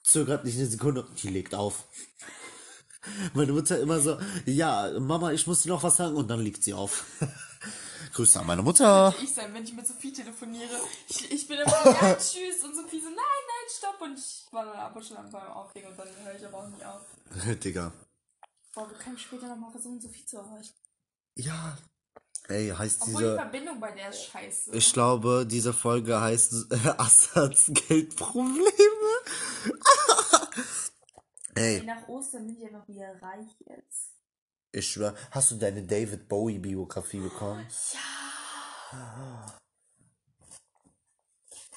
zögert 0.03 0.45
nicht 0.45 0.59
eine 0.59 0.67
Sekunde, 0.67 1.07
die 1.23 1.29
legt 1.29 1.55
auf. 1.55 1.85
Meine 3.35 3.53
Mutter 3.53 3.81
immer 3.81 3.99
so, 3.99 4.17
ja, 4.47 5.01
Mama, 5.01 5.33
ich 5.33 5.47
muss 5.47 5.63
dir 5.63 5.71
noch 5.71 5.83
was 5.83 5.97
sagen 5.97 6.15
und 6.15 6.29
dann 6.29 6.41
legt 6.41 6.63
sie 6.63 6.75
auf. 6.75 7.05
Grüße 8.13 8.39
an 8.41 8.47
meine 8.47 8.63
Mutter. 8.63 9.15
Ich 9.23 9.35
sein, 9.35 9.53
wenn 9.55 9.65
ich 9.65 9.73
mit 9.73 9.87
Sophie 9.87 10.13
telefoniere. 10.13 10.81
Ich, 11.09 11.31
ich 11.31 11.49
bin 11.49 11.59
immer 11.59 11.71
so, 11.71 11.91
ja, 11.91 12.15
tschüss. 12.19 12.63
Und 12.65 12.75
Sophie 12.77 13.01
so, 13.01 13.09
nein, 13.09 13.17
nein, 13.17 13.69
stopp. 13.77 14.01
Und 14.01 14.19
ich 14.19 14.47
war 14.51 14.65
dann 14.67 14.77
aber 14.77 15.03
schon 15.03 15.17
beim 15.31 15.49
Auflegen 15.49 15.91
und 15.91 15.99
dann 15.99 16.09
höre 16.25 16.35
ich 16.35 16.45
aber 16.47 16.59
auch 16.59 16.69
nicht 16.69 16.85
auf. 16.85 17.03
Digga. 17.65 17.93
Boah, 18.75 18.89
wir 18.91 18.97
können 18.99 19.19
später 19.19 19.47
nochmal 19.49 19.71
versuchen, 19.71 20.01
Sophie 20.01 20.25
zu 20.25 20.39
erreichen. 20.39 20.75
Ja. 21.37 21.79
Ey, 22.49 22.71
heißt 22.71 23.03
Obwohl 23.03 23.13
die 23.15 23.19
diese. 23.21 23.35
Verbindung 23.37 23.81
bei 23.81 23.93
der 23.93 24.11
ist 24.11 24.25
scheiße. 24.25 24.73
Ich 24.75 24.93
glaube, 24.93 25.47
diese 25.49 25.73
Folge 25.73 26.21
heißt 26.21 26.73
äh, 26.73 26.89
Assads 26.99 27.71
Geldprobleme. 27.73 28.65
Ey, 31.55 31.83
Nach 31.85 32.09
Ostern 32.09 32.47
bin 32.47 32.57
ich 32.57 32.65
einfach 32.65 32.89
wieder 32.89 33.21
reich 33.23 33.47
jetzt. 33.67 34.12
Ich 34.73 34.89
schwör, 34.89 35.15
hast 35.31 35.51
du 35.51 35.57
deine 35.57 35.83
David 35.83 36.29
Bowie 36.29 36.59
Biografie 36.59 37.21
bekommen? 37.21 37.67
Ja. 38.93 39.59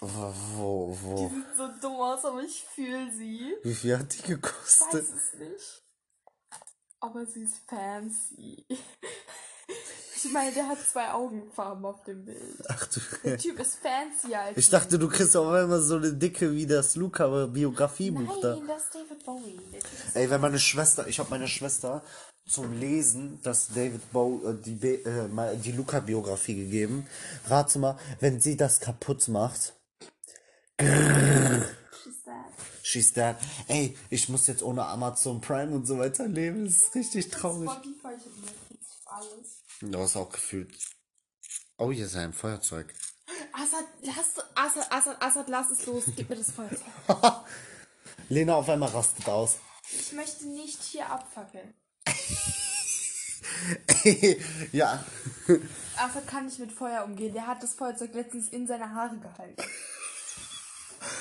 Wo, 0.01 0.97
wo, 1.01 1.29
Die 1.29 1.35
sieht 1.35 1.55
so 1.55 1.67
dumm 1.81 1.95
aus, 2.01 2.25
aber 2.25 2.41
ich 2.43 2.63
fühle 2.63 3.11
sie. 3.13 3.55
Wie 3.63 3.73
viel 3.73 3.97
hat 3.97 4.13
die 4.13 4.17
Ich 4.17 4.23
weiß 4.23 4.29
gekostet? 4.29 5.05
es 5.15 5.33
nicht. 5.39 5.83
Aber 6.99 7.25
sie 7.25 7.43
ist 7.43 7.57
fancy. 7.67 8.65
Ich 10.25 10.31
meine, 10.31 10.51
der 10.51 10.67
hat 10.67 10.79
zwei 10.79 11.11
Augenfarben 11.11 11.85
auf 11.85 12.03
dem 12.03 12.25
Bild. 12.25 12.63
Ach 12.67 12.87
du. 12.87 12.99
Der 13.23 13.37
Typ 13.37 13.59
ist 13.59 13.75
fancy 13.75 14.33
als 14.33 14.57
Ich 14.57 14.69
dachte, 14.69 14.97
du 14.97 15.07
kriegst 15.07 15.37
auf 15.37 15.47
einmal 15.53 15.81
so 15.81 15.97
eine 15.97 16.13
dicke 16.13 16.51
wie 16.51 16.65
das 16.65 16.95
Luca 16.95 17.45
Biografiebuch 17.45 18.41
da. 18.41 18.55
Nein, 18.55 18.67
das 18.67 18.83
ist 18.83 18.95
David 18.95 19.25
Bowie. 19.25 19.59
Ist 19.77 20.15
Ey, 20.15 20.29
wenn 20.29 20.41
meine 20.41 20.59
Schwester, 20.59 21.07
ich 21.07 21.19
habe 21.19 21.29
meiner 21.29 21.47
Schwester 21.47 22.01
zum 22.47 22.79
Lesen 22.79 23.39
das 23.43 23.67
David 23.69 24.11
Bowie, 24.11 24.45
äh, 24.47 24.53
die, 24.61 24.87
äh, 24.87 25.57
die 25.57 25.71
Luca-Biografie 25.71 26.55
gegeben. 26.55 27.07
Rate 27.47 27.79
mal, 27.79 27.97
wenn 28.19 28.39
sie 28.39 28.57
das 28.57 28.79
kaputt 28.79 29.27
macht, 29.27 29.73
She's 30.77 32.23
that. 32.25 32.51
she's 32.83 33.13
dead. 33.13 33.35
Ey, 33.67 33.97
ich 34.09 34.27
muss 34.29 34.47
jetzt 34.47 34.61
ohne 34.63 34.85
Amazon 34.85 35.39
Prime 35.39 35.71
und 35.73 35.85
so 35.87 35.97
weiter 35.99 36.27
leben. 36.27 36.65
Das 36.65 36.75
ist 36.75 36.95
richtig 36.95 37.29
traurig. 37.29 37.69
Spotify, 37.69 38.09
ich 38.17 38.25
hab 38.25 38.37
Netflix, 38.41 38.85
alles. 39.05 39.54
Du 39.81 39.99
hast 39.99 40.15
auch 40.15 40.31
gefühlt. 40.31 40.73
Oh, 41.77 41.91
hier 41.91 42.05
ist 42.05 42.15
ein 42.15 42.31
Feuerzeug. 42.31 42.93
Assad, 43.51 43.83
lass, 44.01 44.39
Assad, 44.55 44.91
Assad, 44.91 45.21
Assad, 45.21 45.49
lass 45.49 45.71
es 45.71 45.85
los. 45.85 46.05
Gib 46.15 46.29
mir 46.29 46.37
das 46.37 46.51
Feuerzeug. 46.51 46.79
Lena 48.29 48.55
auf 48.55 48.69
einmal 48.69 48.89
rastet 48.89 49.27
aus. 49.27 49.57
Ich 49.91 50.13
möchte 50.13 50.47
nicht 50.47 50.81
hier 50.81 51.09
abfackeln. 51.09 51.73
ja. 54.71 55.03
Assad 55.97 56.27
kann 56.27 56.45
nicht 56.45 56.59
mit 56.59 56.71
Feuer 56.71 57.03
umgehen. 57.03 57.33
Der 57.33 57.47
hat 57.47 57.61
das 57.61 57.73
Feuerzeug 57.73 58.13
letztens 58.13 58.49
in 58.49 58.67
seine 58.67 58.91
Haare 58.91 59.17
gehalten. 59.17 59.61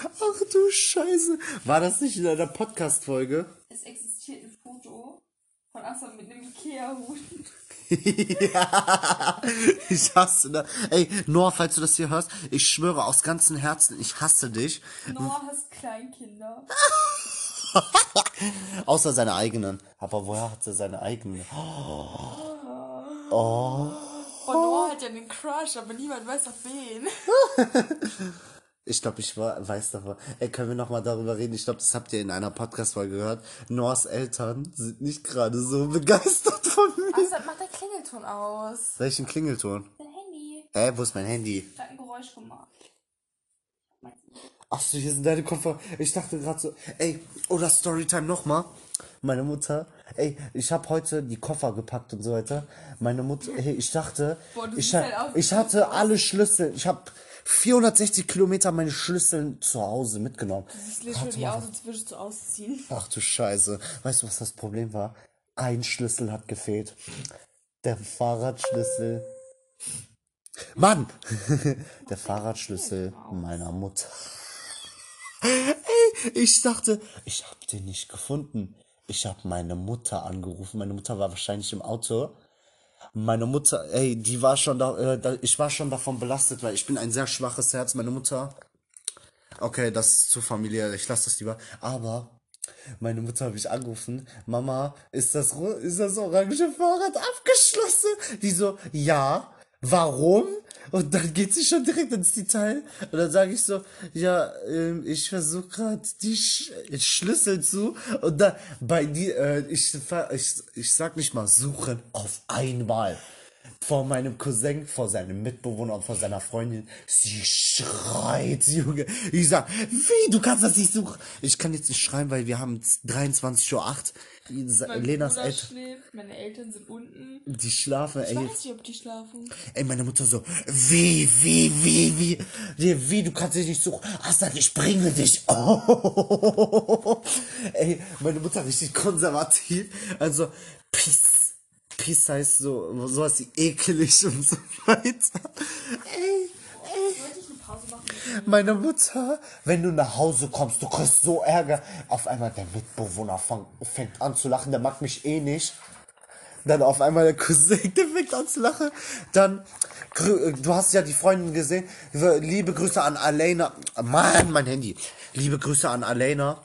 Ach 0.05 0.41
du 0.53 0.71
Scheiße. 0.71 1.39
War 1.65 1.81
das 1.81 2.01
nicht 2.01 2.17
in 2.17 2.27
einer 2.27 2.47
Podcast-Folge? 2.47 3.47
Es 3.69 3.83
existiert 3.83 4.45
ein 4.45 4.57
Foto 4.63 5.23
von 5.73 5.83
Assad 5.83 6.17
mit 6.17 6.31
einem 6.31 6.45
Ikea-Hut. 6.45 7.19
ja, 8.55 9.41
ich 9.89 10.15
hasse 10.15 10.51
das. 10.51 10.67
Ey, 10.91 11.09
Noah, 11.27 11.53
falls 11.53 11.75
du 11.75 11.81
das 11.81 11.97
hier 11.97 12.09
hörst, 12.09 12.31
ich 12.51 12.67
schwöre 12.67 13.05
aus 13.05 13.23
ganzem 13.23 13.57
Herzen, 13.57 14.01
ich 14.01 14.21
hasse 14.21 14.51
dich. 14.51 14.81
Noah 15.13 15.43
hasst 15.47 15.71
Kleinkinder. 15.71 16.65
Außer 18.87 19.13
seine 19.13 19.35
eigenen. 19.35 19.81
Aber 19.99 20.27
woher 20.27 20.51
hat 20.51 20.67
er 20.67 20.73
seine 20.73 21.03
eigenen? 21.03 21.45
Und 23.31 24.55
Noah 24.55 24.91
hat 24.91 25.03
ja 25.03 25.09
einen 25.09 25.29
Crush, 25.29 25.77
aber 25.77 25.95
niemand 25.95 26.27
weiß 26.27 26.47
auf 26.49 26.55
wen. 26.65 27.09
Ich 28.87 29.01
glaube, 29.01 29.21
ich 29.21 29.35
war, 29.39 29.67
weiß 29.67 29.93
davon. 29.93 30.17
Ey, 30.41 30.51
können 30.51 30.69
wir 30.69 30.75
nochmal 30.75 31.03
darüber 31.03 31.39
reden? 31.39 31.55
Ich 31.55 31.65
glaube, 31.65 31.79
das 31.79 31.95
habt 31.95 32.13
ihr 32.13 32.21
in 32.21 32.31
einer 32.31 32.51
Podcast-Folge 32.51 33.17
gehört. 33.17 33.43
Noahs 33.71 34.05
Eltern 34.05 34.71
sind 34.75 35.01
nicht 35.01 35.25
gerade 35.25 35.59
so 35.59 35.89
begeistert 35.89 36.67
von 36.67 36.91
mir. 36.97 37.15
Assad, 37.15 37.47
mach 37.47 37.57
dein 37.57 37.71
Klingelton 37.73 38.25
aus. 38.25 38.95
Welchen 38.99 39.25
Klingelton? 39.25 39.89
Dein 39.97 40.07
Handy. 40.09 40.65
Hä, 40.73 40.93
wo 40.97 41.03
ist 41.03 41.15
mein 41.15 41.25
Handy? 41.25 41.67
Hat 41.79 41.91
ein 41.91 41.97
Geräusch 41.97 42.35
gemacht. 42.35 42.69
Ach 44.69 44.81
so, 44.81 44.99
hier 44.99 45.13
sind 45.13 45.25
deine 45.25 45.45
Koffer. 45.45 45.81
Ich 45.99 46.13
dachte 46.13 46.39
gerade 46.39 46.59
so, 46.59 46.75
ey, 46.99 47.21
oder 47.49 47.71
Storytime 47.71 48.23
nochmal. 48.23 48.65
Meine 49.23 49.45
Mutter, 49.45 49.87
ey, 50.17 50.37
ich 50.53 50.71
habe 50.71 50.87
heute 50.91 51.23
die 51.23 51.37
Koffer 51.37 51.73
gepackt 51.73 52.13
und 52.13 52.23
so 52.23 52.33
weiter. 52.33 52.67
Meine 52.99 53.23
Mutter, 53.23 53.53
ey, 53.57 53.73
ich 53.73 53.91
dachte, 53.91 54.37
Boah, 54.55 54.69
du 54.69 54.77
ich, 54.77 54.95
halt 54.95 55.15
ich 55.35 55.53
hatte 55.53 55.89
alle 55.89 56.19
Schlüssel. 56.19 56.73
Ich 56.75 56.87
habe 56.87 57.01
460 57.45 58.27
Kilometer 58.27 58.73
meine 58.73 58.91
Schlüssel 58.91 59.59
zu 59.61 59.81
Hause 59.81 60.19
mitgenommen. 60.19 60.67
Du 60.73 60.79
siehst 60.79 61.05
literally 61.05 61.47
aus, 61.47 61.65
als 61.65 61.85
würdest 61.85 62.11
du 62.11 62.17
ausziehen. 62.17 62.83
Ach 62.89 63.09
du 63.09 63.21
Scheiße. 63.21 63.79
Weißt 64.03 64.23
du, 64.23 64.27
was 64.27 64.39
das 64.39 64.53
Problem 64.53 64.93
war? 64.93 65.15
Ein 65.55 65.85
Schlüssel 65.85 66.33
hat 66.33 66.49
gefehlt. 66.49 66.95
Der 67.85 67.97
Fahrradschlüssel. 67.97 69.25
Mann! 70.75 71.07
Der 72.09 72.17
Fahrradschlüssel 72.17 73.13
meiner 73.31 73.73
Mutter. 73.73 74.09
Ey, 75.43 76.31
ich 76.35 76.63
dachte, 76.63 77.01
ich 77.25 77.45
hab 77.47 77.67
den 77.69 77.85
nicht 77.85 78.09
gefunden. 78.09 78.75
Ich 79.07 79.27
hab 79.27 79.45
meine 79.45 79.75
Mutter 79.75 80.25
angerufen. 80.25 80.79
Meine 80.79 80.95
Mutter 80.95 81.19
war 81.19 81.29
wahrscheinlich 81.29 81.73
im 81.75 81.83
Auto. 81.83 82.35
Meine 83.13 83.47
Mutter, 83.47 83.85
ey, 83.93 84.17
die 84.17 84.43
war 84.43 84.57
schon 84.57 84.79
da, 84.79 84.97
äh, 84.97 85.19
da, 85.19 85.37
ich 85.41 85.59
war 85.59 85.71
schon 85.71 85.91
davon 85.91 86.19
belastet, 86.19 86.63
weil 86.63 86.75
ich 86.75 86.87
bin 86.87 86.99
ein 86.99 87.13
sehr 87.13 87.27
schwaches 87.27 87.73
Herz. 87.73 87.95
Meine 87.95 88.11
Mutter, 88.11 88.55
okay, 89.61 89.91
das 89.91 90.11
ist 90.13 90.31
zu 90.31 90.41
familiär, 90.41 90.93
ich 90.93 91.07
lasse 91.09 91.25
das 91.25 91.39
lieber. 91.41 91.59
Aber 91.81 92.31
meine 93.01 93.21
Mutter 93.21 93.47
habe 93.47 93.57
ich 93.57 93.71
angerufen, 93.71 94.27
Mama, 94.47 94.95
ist 95.13 95.35
das, 95.35 95.53
ist 95.53 96.01
das 96.01 96.19
orange 96.19 96.71
Fahrrad 96.77 97.17
abgeschlossen? 97.17 98.41
Die 98.43 98.51
so, 98.51 98.79
ja, 98.93 99.54
warum? 99.91 100.47
Und 100.91 101.13
dann 101.13 101.35
geht 101.35 101.53
sie 101.53 101.65
schon 101.65 101.85
direkt 101.85 102.13
ins 102.13 102.33
Detail. 102.33 102.83
Und 103.11 103.19
dann 103.19 103.31
sage 103.31 103.53
ich 103.53 103.63
so, 103.63 103.83
ja, 104.13 104.53
ähm, 104.69 105.03
ich 105.07 105.29
versuche 105.29 105.69
gerade 105.69 106.03
die 106.23 106.37
Sch 106.37 106.71
Schlüssel 106.99 107.61
zu. 107.63 107.97
Und 108.21 108.41
dann 108.41 108.55
bei 108.81 109.05
die, 109.05 109.31
äh, 109.31 109.65
ich, 109.69 109.93
ich, 110.33 110.55
ich 110.75 110.93
sag 110.93 111.17
nicht 111.17 111.35
mal 111.35 111.49
suchen, 111.49 112.01
auf 112.13 112.43
einmal 112.47 113.19
vor 113.81 114.05
meinem 114.05 114.39
Cousin, 114.39 114.87
vor 114.87 115.09
seinem 115.09 115.43
Mitbewohner 115.43 115.95
und 115.95 116.05
vor 116.05 116.17
seiner 116.17 116.41
Freundin. 116.41 116.89
Sie 117.07 117.43
schreit, 117.45 118.67
Junge. 118.67 119.07
Ich 119.33 119.49
sag, 119.49 119.69
wie, 119.71 120.31
du 120.31 120.41
kannst 120.41 120.65
das 120.65 120.77
nicht 120.77 120.93
suchen. 120.93 121.19
Ich 121.43 121.59
kann 121.59 121.75
jetzt 121.75 121.89
nicht 121.89 122.01
schreien, 122.01 122.31
weil 122.31 122.47
wir 122.47 122.59
haben 122.59 122.81
23.08 123.07 123.75
Uhr. 123.75 123.85
Mein 124.89 125.03
Lenas 125.05 125.35
Bruder 125.35 125.47
Eltern, 125.47 125.69
schläft, 125.69 126.15
meine 126.15 126.37
Eltern 126.37 126.71
sind 126.73 126.91
unten. 126.91 127.41
die 127.47 127.71
schlafen, 127.71 128.23
Ich 128.25 128.29
ey. 128.29 128.37
weiß 128.37 128.65
nicht, 128.65 128.75
ob 128.75 128.85
die 128.85 128.93
schlafen. 128.93 129.49
Ey, 129.73 129.85
meine 129.85 130.05
Mutter 130.05 130.25
so, 130.27 130.43
wie, 130.67 131.27
wie, 131.43 131.73
wie, 131.83 132.19
wie, 132.19 132.39
wie, 132.77 133.11
wie, 133.11 133.23
du 133.23 133.33
kannst 133.33 133.57
dich 133.57 133.67
nicht 133.67 133.83
suchen. 133.83 134.07
Asad, 134.23 134.55
ich 134.55 134.75
bringe 134.75 135.11
dich. 135.13 135.45
Oh. 135.49 137.23
Ey, 137.73 138.01
meine 138.21 138.41
Mutter 138.41 138.67
richtig 138.67 138.93
konservativ. 138.93 139.87
Also, 140.19 140.49
Peace. 140.93 141.21
Peace 142.05 142.29
heißt 142.29 142.59
so, 142.59 143.09
sowas 143.09 143.41
wie 143.41 143.49
ekelig 143.57 144.27
und 144.27 144.47
so 144.47 144.57
weiter. 144.85 145.41
Ey, 146.15 146.51
machen? 147.91 148.03
meine 148.45 148.75
Mutter, 148.75 149.41
wenn 149.65 149.83
du 149.83 149.91
nach 149.91 150.15
Hause 150.19 150.49
kommst, 150.49 150.83
du 150.83 150.89
kriegst 150.91 151.23
so 151.23 151.41
Ärger. 151.41 151.81
Auf 152.09 152.29
einmal 152.29 152.51
der 152.51 152.67
Mitbewohner 152.75 153.39
fang, 153.39 153.65
fängt 153.83 154.21
an 154.21 154.37
zu 154.37 154.51
lachen, 154.51 154.71
der 154.71 154.81
mag 154.81 155.01
mich 155.01 155.25
eh 155.25 155.41
nicht. 155.41 155.73
Dann 156.67 156.83
auf 156.83 157.01
einmal 157.01 157.25
der 157.25 157.37
Cousin, 157.37 157.95
der 157.95 158.07
fängt 158.09 158.35
an 158.35 158.49
zu 158.49 158.61
lachen. 158.61 158.91
Dann, 159.33 159.65
du 160.63 160.75
hast 160.75 160.93
ja 160.93 161.01
die 161.01 161.15
Freundin 161.15 161.55
gesehen. 161.55 161.89
Liebe 162.13 162.75
Grüße 162.75 163.01
an 163.01 163.17
Alena. 163.17 163.73
Mann, 164.03 164.51
mein 164.51 164.67
Handy. 164.67 164.95
Liebe 165.33 165.59
Grüße 165.59 165.89
an 165.89 166.05
Alena. 166.05 166.61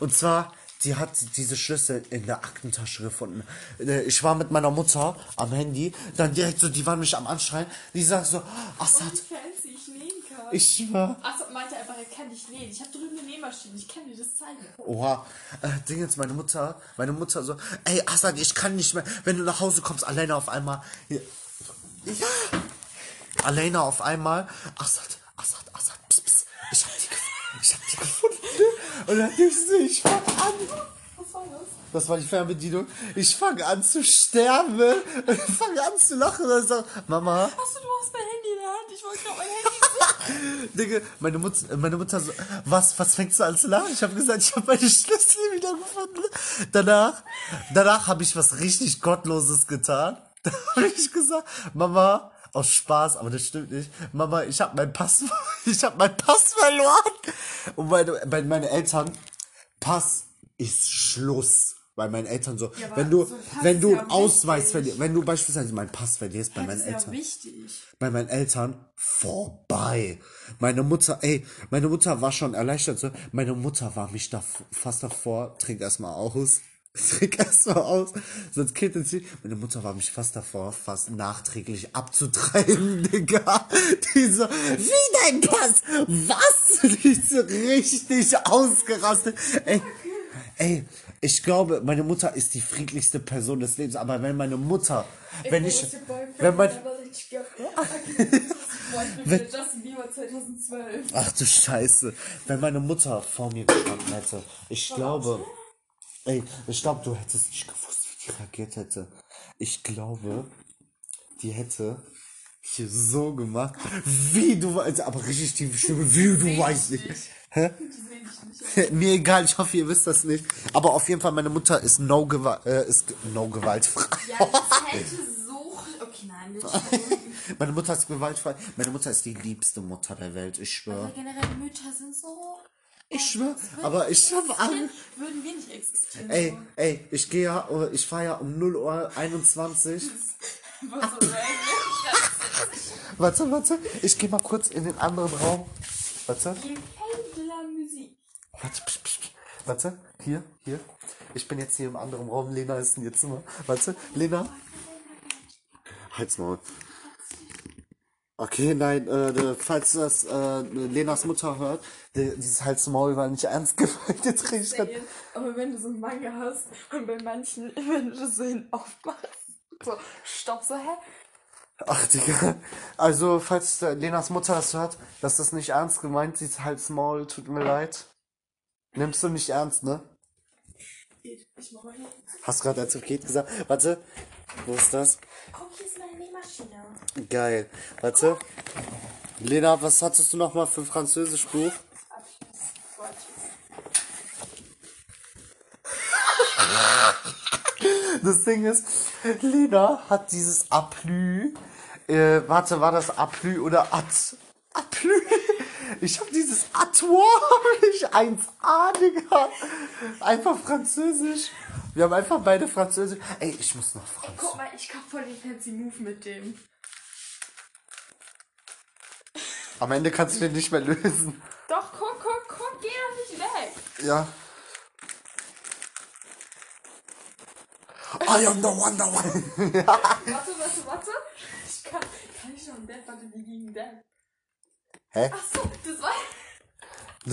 Und 0.00 0.12
zwar, 0.12 0.52
die 0.84 0.96
hat 0.96 1.10
diese 1.36 1.56
Schlüssel 1.56 2.04
in 2.10 2.26
der 2.26 2.36
Aktentasche 2.38 3.02
gefunden. 3.02 3.44
Äh, 3.78 4.02
Ich 4.02 4.22
war 4.22 4.34
mit 4.34 4.50
meiner 4.50 4.70
Mutter 4.70 5.16
am 5.36 5.52
Handy. 5.52 5.92
Dann 6.16 6.34
direkt 6.34 6.60
so, 6.60 6.68
die 6.68 6.84
waren 6.86 6.98
mich 6.98 7.16
am 7.16 7.26
Anschreien. 7.26 7.66
Die 7.94 8.02
sagt 8.02 8.26
so, 8.26 8.42
Assad, 8.78 9.12
fancy 9.12 9.76
ich 9.76 9.88
nähen 9.88 10.10
kann. 10.28 10.46
ich 10.52 10.74
schwör. 10.88 11.16
Assad 11.22 11.52
meinte 11.52 11.76
einfach, 11.76 11.94
er 11.96 12.04
kann 12.16 12.28
nicht 12.28 12.50
nähen. 12.50 12.70
Ich 12.70 12.80
habe 12.80 12.90
drüben 12.90 13.18
eine 13.18 13.28
Nähmaschine. 13.28 13.76
Ich 13.76 13.88
kann 13.88 14.04
dir 14.06 14.16
das 14.16 14.36
zeigen. 14.36 14.58
Oha, 14.78 15.24
äh, 15.62 15.68
Ding 15.88 16.00
jetzt, 16.00 16.16
meine 16.16 16.32
Mutter, 16.32 16.80
meine 16.96 17.12
Mutter 17.12 17.42
so, 17.42 17.56
ey, 17.84 18.02
Assad, 18.06 18.38
ich 18.38 18.54
kann 18.54 18.74
nicht 18.76 18.94
mehr, 18.94 19.04
wenn 19.24 19.38
du 19.38 19.44
nach 19.44 19.60
Hause 19.60 19.82
kommst, 19.82 20.06
alleine 20.06 20.34
auf 20.36 20.48
einmal, 20.48 20.82
ja, 21.08 21.18
alleine 23.44 23.80
auf 23.82 24.02
einmal, 24.02 24.48
Assad, 24.76 25.18
Assad, 25.36 25.64
Assad, 25.72 25.96
pss, 26.08 26.20
pss, 26.22 26.46
ich 26.72 26.84
hab 26.84 26.90
die 26.98 27.08
ich 27.62 27.74
hab 27.74 27.80
die 27.86 27.96
und 29.06 29.18
dann 29.18 29.30
ich 29.30 29.66
so, 29.66 29.74
ich 29.74 30.02
fang 30.02 30.12
an, 30.14 30.52
Was 31.16 31.34
war 31.34 31.44
das? 31.50 31.60
das 31.92 32.08
war 32.08 32.16
die 32.18 32.26
Fernbedienung, 32.26 32.86
ich 33.14 33.36
fange 33.36 33.64
an 33.66 33.82
zu 33.82 34.02
sterben, 34.02 34.94
und 35.26 35.34
ich 35.34 35.56
fange 35.56 35.80
an 35.82 35.98
zu 35.98 36.16
lachen, 36.16 36.44
und 36.44 36.50
dann 36.50 36.66
so, 36.66 36.84
Mama, 37.06 37.44
Achso, 37.44 37.80
du 37.80 37.88
hast 38.00 38.12
mein 38.12 38.22
Handy 38.22 38.48
in 38.52 38.60
der 38.60 38.68
Hand. 38.68 38.88
Ich 38.94 39.04
wollte 39.04 39.18
gerade 39.24 39.38
mein 39.38 39.46
Handy. 39.48 40.68
Digga, 40.74 41.00
meine 41.20 41.38
Mutter, 41.38 41.76
meine 41.76 41.96
Mutter 41.96 42.20
so, 42.20 42.32
was, 42.64 42.98
was 42.98 43.14
fängst 43.14 43.40
du 43.40 43.44
an 43.44 43.56
zu 43.56 43.68
lachen? 43.68 43.92
Ich 43.92 44.02
habe 44.02 44.14
gesagt, 44.14 44.42
ich 44.42 44.54
habe 44.54 44.66
meine 44.66 44.88
Schlüssel 44.88 45.40
wieder 45.54 45.74
gefunden. 45.74 46.22
Danach, 46.72 47.22
danach 47.74 48.06
habe 48.06 48.22
ich 48.22 48.36
was 48.36 48.60
richtig 48.60 49.00
Gottloses 49.00 49.66
getan. 49.66 50.16
Da 50.44 50.50
habe 50.74 50.88
ich 50.88 51.12
gesagt, 51.12 51.46
Mama, 51.72 52.32
aus 52.52 52.68
Spaß, 52.68 53.16
aber 53.16 53.30
das 53.30 53.42
stimmt 53.46 53.70
nicht. 53.70 53.90
Mama, 54.12 54.44
ich 54.44 54.60
habe 54.60 54.76
meinen 54.76 54.92
Pass, 54.92 55.24
ich 55.66 55.82
habe 55.82 55.96
meinen 55.96 56.16
Pass 56.16 56.54
verloren. 56.54 57.12
Und 57.76 57.88
meine, 57.88 58.20
bei 58.26 58.42
meinen 58.42 58.64
Eltern, 58.64 59.10
Pass 59.80 60.24
ist 60.58 60.92
Schluss. 60.92 61.76
Bei 61.94 62.08
meinen 62.08 62.24
Eltern 62.26 62.56
so, 62.56 62.72
aber 62.86 62.96
wenn 62.96 63.10
du, 63.10 63.26
so 63.26 63.36
wenn 63.60 63.78
du 63.78 63.92
ja 63.92 64.00
einen 64.00 64.10
Ausweis 64.10 64.70
verlierst, 64.70 64.98
wenn 64.98 65.12
du 65.12 65.22
beispielsweise 65.22 65.74
meinen 65.74 65.92
Pass 65.92 66.16
verlierst 66.16 66.54
bei 66.54 66.62
meinen 66.62 66.80
ja 66.80 66.86
Eltern, 66.86 67.12
wichtig. 67.12 67.52
bei 67.98 68.10
meinen 68.10 68.30
Eltern 68.30 68.86
vorbei. 68.94 70.18
Meine 70.58 70.84
Mutter, 70.84 71.18
ey, 71.20 71.44
meine 71.68 71.90
Mutter 71.90 72.22
war 72.22 72.32
schon 72.32 72.54
erleichtert. 72.54 72.98
So. 72.98 73.10
Meine 73.32 73.52
Mutter 73.52 73.94
war 73.94 74.10
mich 74.10 74.30
da 74.30 74.42
fast 74.70 75.02
davor. 75.02 75.58
Trink 75.58 75.82
erstmal 75.82 76.14
aus. 76.14 76.62
Trink 76.94 77.38
erstmal 77.38 77.78
aus. 77.78 78.12
Sonst 78.54 78.74
kittet 78.74 79.08
sie. 79.08 79.26
Meine 79.42 79.56
Mutter 79.56 79.82
war 79.82 79.94
mich 79.94 80.10
fast 80.10 80.36
davor, 80.36 80.72
fast 80.72 81.10
nachträglich 81.10 81.94
abzutreiben, 81.94 83.02
Digga. 83.12 83.68
Die 84.14 84.26
so, 84.26 84.44
wie 84.44 85.30
dein 85.30 85.40
Pass? 85.40 85.82
Was? 86.06 86.80
Die 86.82 87.14
so 87.14 87.40
richtig 87.40 88.36
ausgerastet. 88.46 89.36
Ey, 89.64 89.80
ey, 90.58 90.84
ich 91.22 91.42
glaube, 91.42 91.80
meine 91.82 92.02
Mutter 92.02 92.34
ist 92.34 92.52
die 92.54 92.60
friedlichste 92.60 93.20
Person 93.20 93.60
des 93.60 93.78
Lebens. 93.78 93.96
Aber 93.96 94.20
wenn 94.20 94.36
meine 94.36 94.58
Mutter, 94.58 95.06
wenn 95.48 95.64
ich, 95.64 95.86
wenn 96.38 96.56
mein, 96.56 96.70
Wenn 99.24 99.40
Justin 99.40 99.82
Bieber 99.82 100.04
2012. 100.12 101.06
Ach 101.14 101.32
du 101.32 101.46
Scheiße. 101.46 102.12
Wenn 102.46 102.60
meine 102.60 102.80
Mutter 102.80 103.22
vor 103.22 103.50
mir 103.50 103.64
gestanden 103.64 104.12
hätte, 104.12 104.42
ich 104.68 104.92
glaube, 104.94 105.42
ey, 106.24 106.42
ich 106.66 106.82
glaube, 106.82 107.02
du 107.04 107.14
hättest 107.14 107.48
nicht 107.50 107.66
gewusst, 107.66 108.06
wie 108.06 108.24
die 108.24 108.36
reagiert 108.38 108.76
hätte. 108.76 109.06
Ich 109.58 109.82
glaube, 109.82 110.50
die 111.42 111.50
hätte 111.50 112.02
hier 112.60 112.88
so 112.88 113.34
gemacht, 113.34 113.74
wie 114.04 114.56
du 114.56 114.74
weißt, 114.74 115.00
aber 115.00 115.26
richtig 115.26 115.54
tiefe 115.54 115.76
Stimme, 115.76 116.14
wie 116.14 116.36
du 116.36 116.58
weißt 116.58 116.92
nicht. 116.92 117.30
Hä? 117.50 117.70
Mir 118.92 119.12
egal, 119.14 119.44
ich 119.44 119.58
hoffe, 119.58 119.76
ihr 119.76 119.88
wisst 119.88 120.06
das 120.06 120.24
nicht. 120.24 120.44
Aber 120.72 120.94
auf 120.94 121.08
jeden 121.08 121.20
Fall, 121.20 121.32
meine 121.32 121.50
Mutter 121.50 121.80
ist 121.80 121.98
no 121.98 122.24
Gewalt, 122.24 122.64
äh, 122.64 122.88
ist 122.88 123.12
no 123.34 123.48
gewaltfrei. 123.48 124.06
Ja, 124.28 124.46
das 124.46 124.92
hätte 124.92 125.16
so. 125.46 125.78
Okay, 126.00 126.26
nein, 126.26 126.52
nicht. 126.52 126.66
Meine 127.58 127.72
Mutter 127.72 127.92
ist 127.92 128.06
gewaltfrei. 128.06 128.54
Meine 128.76 128.90
Mutter 128.90 129.10
ist 129.10 129.24
die 129.24 129.34
liebste 129.34 129.80
Mutter 129.80 130.14
der 130.14 130.34
Welt, 130.34 130.58
ich 130.58 130.72
schwöre. 130.72 131.06
Aber 131.06 131.10
generell 131.10 131.56
Mütter 131.58 131.92
sind 131.92 132.14
so. 132.14 132.51
Ich 133.14 133.30
schwöre, 133.30 133.56
aber 133.82 134.08
ich 134.08 134.32
habe 134.32 134.58
Angst. 134.58 134.94
Würden 135.16 135.44
wir 135.44 135.54
nicht 135.54 135.70
existieren. 135.70 136.30
Ey, 136.30 136.56
ey, 136.76 137.06
ich 137.10 137.28
gehe 137.28 137.44
ja, 137.44 137.68
äh, 137.70 137.90
ich 137.92 138.06
fahre 138.06 138.24
ja 138.24 138.34
um 138.36 138.58
0 138.58 138.76
Uhr 138.76 139.12
21. 139.14 140.10
Was 140.90 141.10
so 141.10 141.26
random. 141.26 141.30
Warte, 143.18 143.50
warte, 143.50 143.78
ich 144.00 144.18
gehe 144.18 144.30
mal 144.30 144.40
kurz 144.40 144.68
in 144.68 144.84
den 144.84 144.98
anderen 144.98 145.32
Raum. 145.34 145.68
Warte, 146.26 146.56
warte, 148.60 148.82
psch, 148.86 149.02
psch, 149.04 149.20
psch. 149.20 149.30
warte, 149.66 149.98
hier, 150.24 150.42
hier. 150.64 150.80
Ich 151.34 151.46
bin 151.46 151.58
jetzt 151.58 151.76
hier 151.76 151.88
im 151.88 151.96
anderen 151.96 152.28
Raum, 152.28 152.52
Lena 152.52 152.76
ist 152.78 152.96
in 152.96 153.04
ihr 153.04 153.12
Zimmer. 153.12 153.42
Warte, 153.66 153.94
Lena. 154.14 154.48
Halt's 156.12 156.38
Maul. 156.38 156.58
Okay, 158.42 158.74
nein, 158.74 159.06
äh, 159.06 159.54
falls 159.54 159.92
das 159.92 160.24
äh, 160.24 160.62
Lenas 160.62 161.24
Mutter 161.26 161.60
hört, 161.60 161.84
die, 162.16 162.34
dieses 162.34 162.64
Halt's 162.64 162.88
Maul 162.88 163.14
war 163.14 163.28
nicht 163.28 163.44
ernst 163.44 163.76
gemeint. 163.76 164.24
Jetzt 164.24 164.52
ich 164.52 164.74
grad, 164.74 164.88
Aber 165.32 165.54
wenn 165.54 165.70
du 165.70 165.78
so 165.78 165.86
einen 165.86 166.00
Manga 166.00 166.32
hast 166.32 166.66
und 166.92 167.06
bei 167.06 167.22
manchen, 167.22 167.70
wenn 167.76 168.10
du 168.10 168.18
das 168.18 168.34
so 168.34 168.42
hin 168.42 168.66
aufmachst, 168.72 169.28
so, 169.84 169.92
stopp, 170.24 170.64
so, 170.64 170.74
hä? 170.74 170.96
Ach, 171.86 172.04
Digga. 172.08 172.56
Also, 172.96 173.38
falls 173.38 173.80
Lenas 173.80 174.28
Mutter 174.30 174.56
das 174.56 174.74
hört, 174.74 174.98
das 175.20 175.38
ist 175.38 175.52
nicht 175.52 175.68
ernst 175.68 176.00
gemeint, 176.00 176.36
sie 176.36 176.46
ist 176.46 176.64
Halt's 176.64 176.88
Maul, 176.88 177.28
tut 177.28 177.46
mir 177.46 177.62
leid. 177.62 178.06
Nimmst 178.96 179.22
du 179.22 179.28
nicht 179.28 179.50
ernst, 179.50 179.84
ne? 179.84 180.02
Ich 181.22 181.46
mach 181.70 181.84
mal 181.84 181.94
hier. 181.94 182.06
Hast 182.42 182.62
gerade 182.62 182.80
als 182.80 183.00
geht 183.02 183.24
gesagt. 183.24 183.48
Warte, 183.68 184.02
wo 184.66 184.74
ist 184.74 184.92
das? 184.94 185.18
Guck, 185.52 185.70
hier 185.76 185.86
ist 185.86 185.98
meine 185.98 186.16
Nähmaschine. 186.16 187.28
Geil. 187.28 187.68
Warte. 188.00 188.36
Lena, 189.40 189.80
was 189.82 190.02
hattest 190.02 190.32
du 190.32 190.36
noch 190.36 190.54
mal 190.54 190.66
für 190.66 190.84
Französischbuch? 190.84 191.72
Das 198.22 198.44
Ding 198.44 198.64
ist, 198.64 198.86
Lena 199.40 200.00
hat 200.08 200.30
dieses 200.30 200.70
Aplü. 200.70 201.54
Äh, 202.06 202.42
warte, 202.46 202.80
war 202.80 202.92
das 202.92 203.18
Aplü 203.18 203.58
oder 203.58 203.92
At? 203.92 204.36
Aplü? 204.72 205.10
Ich 206.00 206.18
habe 206.18 206.30
dieses 206.30 206.66
Atoir, 206.72 207.22
hab 207.50 207.82
ich 207.82 208.06
1A, 208.08 208.98
Digga. 208.98 209.48
Einfach 210.20 210.58
Französisch. 210.58 211.50
Wir 211.94 212.04
haben 212.04 212.12
einfach 212.14 212.40
beide 212.40 212.66
Französisch. 212.68 213.18
Ey, 213.38 213.50
ich 213.50 213.74
muss 213.74 213.94
noch 213.94 214.06
Französisch. 214.06 214.40
Guck 214.40 214.56
mal, 214.56 214.68
ich 214.74 214.88
kauf 214.88 215.02
voll 215.10 215.24
den 215.24 215.36
fancy 215.36 215.72
Move 215.72 216.02
mit 216.02 216.24
dem. 216.24 216.58
Am 219.78 219.92
Ende 219.92 220.10
kannst 220.10 220.36
du 220.36 220.40
den 220.40 220.52
nicht 220.52 220.72
mehr 220.72 220.80
lösen. 220.80 221.42
Doch, 221.68 221.92
guck, 221.92 222.18
guck, 222.20 222.48
guck, 222.48 222.80
geh 222.80 222.88
doch 222.88 223.30
nicht 223.30 223.38
weg. 223.40 223.72
Ja. 224.06 224.26
I 228.40 228.46
am 228.46 228.56
the 228.56 228.68
Wonder 228.68 229.06
One. 229.08 229.44
Warte, 229.86 230.58
warte, 230.58 230.86
warte. 230.86 231.10
Ich 231.66 231.84
kann, 231.84 232.00
kann 232.40 232.54
ich 232.54 232.66
noch 232.68 232.76
einen 232.76 232.86
Dab? 232.86 233.06
Warte, 233.06 233.30
wie 233.34 233.42
ging 233.42 233.74
Dab? 233.74 234.02
Hä? 235.10 235.30
Ach 235.34 235.44
so, 235.52 235.70
das 235.84 236.00
war... 236.00 236.10
I 236.10 236.14
am 236.14 236.20
the 236.20 236.20
Wonder 236.20 236.30
One. 236.30 237.11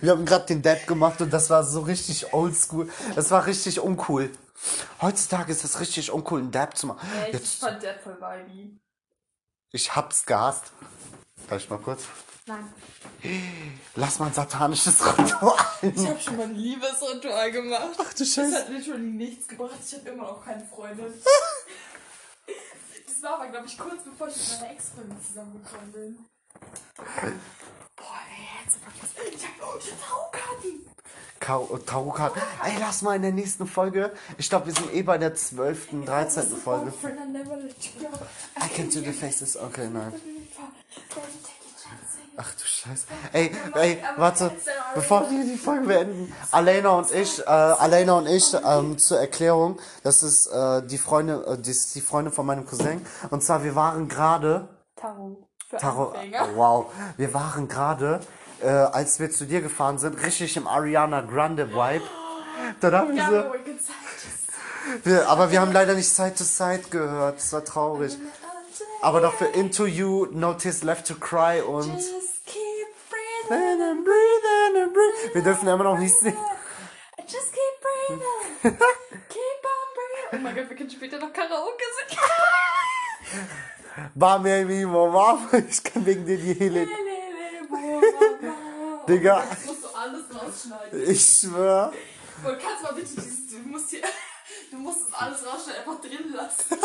Wir 0.00 0.10
haben 0.10 0.24
gerade 0.24 0.46
den 0.46 0.62
Dab 0.62 0.86
gemacht 0.86 1.20
und 1.20 1.32
das 1.32 1.50
war 1.50 1.62
so 1.64 1.80
richtig 1.80 2.32
oldschool. 2.32 2.90
Das 3.14 3.30
war 3.30 3.46
richtig 3.46 3.80
uncool. 3.80 4.30
Heutzutage 5.00 5.52
ist 5.52 5.64
es 5.64 5.78
richtig 5.80 6.10
uncool, 6.10 6.40
einen 6.40 6.50
Dab 6.50 6.76
zu 6.76 6.86
machen. 6.88 7.08
Echt, 7.18 7.28
ich 7.28 7.32
Jetzt, 7.34 7.60
fand 7.60 7.82
Dab 7.82 8.00
voll 8.02 8.16
vibey. 8.20 8.76
ich 9.72 9.94
hab's 9.94 10.24
gehasst. 10.26 10.72
Darf 11.48 11.62
ich 11.62 11.70
mal 11.70 11.78
kurz? 11.78 12.04
Nein. 12.46 12.72
Lass 13.96 14.18
mal 14.18 14.26
ein 14.26 14.34
satanisches 14.34 15.04
Ritual. 15.18 15.56
Ich 15.82 16.06
habe 16.06 16.20
schon 16.20 16.36
mal 16.36 16.44
ein 16.44 16.54
Liebesritual 16.54 17.50
gemacht. 17.52 17.88
Ach 17.98 18.12
du 18.12 18.18
Das 18.18 18.28
Scheiße. 18.28 18.56
hat 18.56 18.68
literally 18.68 19.02
nichts 19.10 19.46
gebracht. 19.48 19.72
Ich 19.84 19.94
habe 19.94 20.08
immer 20.10 20.24
noch 20.24 20.44
keine 20.44 20.64
Freundin. 20.64 21.12
Das 23.06 23.22
war 23.22 23.40
aber, 23.40 23.48
glaube 23.50 23.66
ich, 23.66 23.78
kurz 23.78 24.04
bevor 24.04 24.28
ich 24.28 24.36
mit 24.36 24.60
meiner 24.60 24.72
Ex-Freundin 24.72 25.16
zusammengekommen 25.26 25.90
bin. 25.90 26.18
Boah, 27.96 28.20
ey, 28.30 28.64
jetzt. 28.64 28.78
Ich 29.34 29.44
hab, 29.44 29.50
oh, 29.62 29.78
ich 29.78 29.92
hab 29.92 29.98
Tarotkarten. 30.08 30.86
Kau- 31.40 31.78
Tarotkarten. 31.78 32.42
Ey, 32.64 32.76
lass 32.80 33.02
mal 33.02 33.16
in 33.16 33.22
der 33.22 33.32
nächsten 33.32 33.66
Folge. 33.66 34.12
Ich 34.38 34.48
glaube, 34.48 34.66
wir 34.66 34.74
sind 34.74 34.92
eh 34.94 35.02
bei 35.02 35.18
der 35.18 35.34
12., 35.34 35.88
13. 36.04 36.42
Folge. 36.56 36.92
I 38.62 38.68
can 38.74 38.86
do 38.90 39.00
the 39.00 39.12
faces. 39.12 39.56
Okay, 39.56 39.88
nein. 39.92 40.12
Ach 42.38 42.52
du 42.54 42.64
Scheiße. 42.66 43.06
Ey, 43.32 43.50
ey, 43.74 44.02
warte. 44.18 44.50
Bevor 44.94 45.30
wir 45.30 45.42
die 45.44 45.56
Folge 45.56 45.86
beenden, 45.86 46.30
Alena 46.52 46.90
und 46.90 47.10
ich, 47.10 47.38
äh, 47.40 47.44
Alena 47.48 48.12
und 48.18 48.26
ich, 48.26 48.52
ähm, 48.62 48.98
zur 48.98 49.18
Erklärung, 49.20 49.78
das 50.02 50.22
ist, 50.22 50.46
äh, 50.48 50.82
die 50.86 50.98
Freundin, 50.98 51.42
äh, 51.42 51.56
das 51.56 51.68
ist 51.68 51.94
die 51.94 52.02
Freundin 52.02 52.34
von 52.34 52.44
meinem 52.44 52.66
Cousin. 52.66 53.04
Und 53.30 53.42
zwar, 53.42 53.64
wir 53.64 53.74
waren 53.74 54.06
gerade, 54.08 54.68
Tarot. 54.96 55.45
Für 55.76 55.82
Taro, 55.82 56.08
Anfänger. 56.10 56.48
wow, 56.54 56.92
wir 57.16 57.34
waren 57.34 57.68
gerade, 57.68 58.20
äh, 58.62 58.68
als 58.68 59.20
wir 59.20 59.30
zu 59.30 59.44
dir 59.44 59.60
gefahren 59.60 59.98
sind, 59.98 60.22
richtig 60.22 60.56
im 60.56 60.66
Ariana 60.66 61.20
Grande 61.20 61.70
Vibe. 61.72 62.04
Dann 62.80 62.94
haben 62.94 63.14
wir 63.14 63.24
so, 63.24 63.54
wir, 65.04 65.28
aber 65.28 65.50
wir 65.50 65.60
haben 65.60 65.72
leider 65.72 65.94
nicht 65.94 66.08
Side 66.08 66.34
to 66.34 66.44
Side 66.44 66.84
gehört, 66.90 67.36
das 67.36 67.52
war 67.52 67.64
traurig. 67.64 68.16
Aber 69.02 69.20
dafür 69.20 69.54
Into 69.54 69.86
You, 69.86 70.26
Notice 70.32 70.82
Left 70.82 71.06
to 71.06 71.14
Cry 71.14 71.60
und 71.60 71.86
Just 71.86 72.46
keep 72.46 72.88
breathing. 73.10 73.82
And 73.82 74.04
breathe 74.04 74.82
and 74.82 74.92
breathe. 74.92 75.34
Wir 75.34 75.42
dürfen 75.42 75.68
immer 75.68 75.84
noch 75.84 75.98
nicht 75.98 76.16
singen. 76.16 76.38
Just 77.26 77.52
keep 77.52 77.80
breathing. 77.82 78.78
keep 79.28 79.64
on 79.64 79.86
breathing. 79.94 80.32
Oh 80.32 80.38
mein 80.38 80.54
Gott, 80.54 80.68
wir 80.70 80.76
können 80.76 80.90
später 80.90 81.18
noch 81.18 81.32
Karaoke 81.32 81.84
singen. 82.08 83.48
Bar 84.14 84.40
Baby, 84.40 84.84
Mama, 84.84 85.38
ich 85.68 85.82
kann 85.82 86.04
wegen 86.04 86.26
dir 86.26 86.36
die 86.36 86.54
Hele. 86.54 86.86
Digga. 89.08 89.44
Das 89.48 89.64
musst 89.66 89.84
du 89.84 89.88
alles 89.88 90.24
rausschneiden. 90.34 91.10
Ich 91.10 91.26
schwör. 91.26 91.92
Und 92.44 92.58
kannst 92.58 92.82
mal 92.82 92.92
bitte 92.92 93.14
dieses, 93.14 93.48
du 93.48 93.58
musst 93.68 93.90
hier, 93.90 94.00
du 94.70 94.76
musst 94.76 94.98
das 95.08 95.20
alles 95.20 95.38
rausschneiden, 95.46 95.80
einfach 95.80 96.00
drin 96.00 96.32
lassen. 96.34 96.76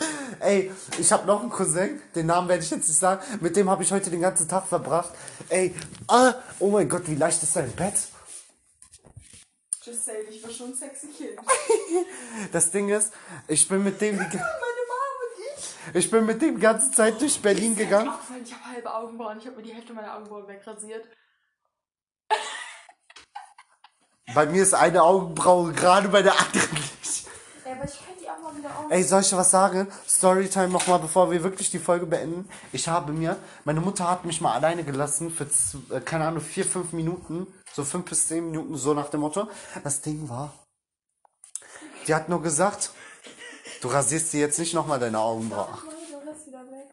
Ey, 0.40 0.72
ich 0.98 1.10
habe 1.12 1.26
noch 1.26 1.40
einen 1.40 1.50
Cousin, 1.50 2.00
den 2.14 2.26
Namen 2.26 2.48
werde 2.48 2.62
ich 2.62 2.70
jetzt 2.70 2.88
nicht 2.88 2.98
sagen. 2.98 3.22
Mit 3.40 3.56
dem 3.56 3.70
habe 3.70 3.82
ich 3.82 3.90
heute 3.90 4.10
den 4.10 4.20
ganzen 4.20 4.48
Tag 4.48 4.66
verbracht. 4.66 5.10
Ey, 5.48 5.74
ah, 6.08 6.34
oh 6.58 6.70
mein 6.70 6.88
Gott, 6.88 7.08
wie 7.08 7.14
leicht 7.14 7.42
ist 7.42 7.56
dein 7.56 7.72
Bett? 7.72 7.94
Just 9.82 10.04
say, 10.04 10.12
ich 10.28 10.42
war 10.42 10.50
schon 10.50 10.68
ein 10.68 10.74
sexy 10.74 11.06
Kind. 11.06 11.38
Das 12.52 12.70
Ding 12.70 12.90
ist, 12.90 13.10
ich 13.46 13.66
bin 13.66 13.82
mit 13.82 14.00
dem, 14.00 14.16
die, 14.16 14.22
Meine 14.22 14.36
Mom 14.36 15.14
und 15.24 15.77
ich. 15.94 16.10
bin 16.10 16.26
mit 16.26 16.40
dem 16.42 16.56
die 16.56 16.60
ganze 16.60 16.90
Zeit 16.90 17.20
durch 17.20 17.40
Berlin 17.40 17.76
gegangen. 17.76 18.08
Aufgefallen, 18.08 18.42
ich 18.44 18.54
habe 18.54 18.64
halbe 18.64 18.94
Augenbrauen. 18.94 19.38
Ich 19.38 19.46
habe 19.46 19.56
mir 19.56 19.62
die 19.62 19.74
Hälfte 19.74 19.92
meiner 19.92 20.14
Augenbrauen 20.16 20.48
wegrasiert. 20.48 21.06
Bei 24.34 24.46
mir 24.46 24.62
ist 24.62 24.74
eine 24.74 25.02
Augenbraue 25.02 25.72
gerade 25.72 26.08
bei 26.08 26.22
der 26.22 26.38
anderen 26.38 26.74
nicht. 26.74 27.26
Ja, 27.64 27.72
aber 27.72 27.84
ich 27.84 27.92
kann 27.92 28.14
die 28.20 28.28
auch 28.28 28.38
mal 28.42 28.56
wieder 28.56 28.68
auf. 28.68 28.90
Ey, 28.90 29.02
soll 29.02 29.22
ich 29.22 29.30
dir 29.30 29.36
was 29.36 29.50
sagen? 29.50 29.88
Storytime 30.06 30.68
nochmal, 30.68 30.98
bevor 30.98 31.30
wir 31.30 31.42
wirklich 31.42 31.70
die 31.70 31.78
Folge 31.78 32.06
beenden. 32.06 32.48
Ich 32.72 32.88
habe 32.88 33.12
mir, 33.12 33.36
meine 33.64 33.80
Mutter 33.80 34.08
hat 34.08 34.24
mich 34.24 34.40
mal 34.40 34.52
alleine 34.52 34.84
gelassen 34.84 35.30
für, 35.30 35.46
äh, 35.94 36.00
keine 36.00 36.26
Ahnung, 36.26 36.42
vier, 36.42 36.64
fünf 36.64 36.92
Minuten. 36.92 37.46
So 37.72 37.84
fünf 37.84 38.06
bis 38.06 38.28
zehn 38.28 38.46
Minuten, 38.46 38.76
so 38.76 38.94
nach 38.94 39.08
dem 39.08 39.20
Motto. 39.20 39.48
Das 39.84 40.00
Ding 40.00 40.28
war, 40.28 40.52
die 42.06 42.14
hat 42.14 42.28
nur 42.28 42.42
gesagt, 42.42 42.90
du 43.80 43.88
rasierst 43.88 44.32
dir 44.32 44.40
jetzt 44.40 44.58
nicht 44.58 44.74
nochmal 44.74 44.98
deine 44.98 45.18
Augenbrauen. 45.20 45.78
Das 46.26 46.46
ne? 46.70 46.88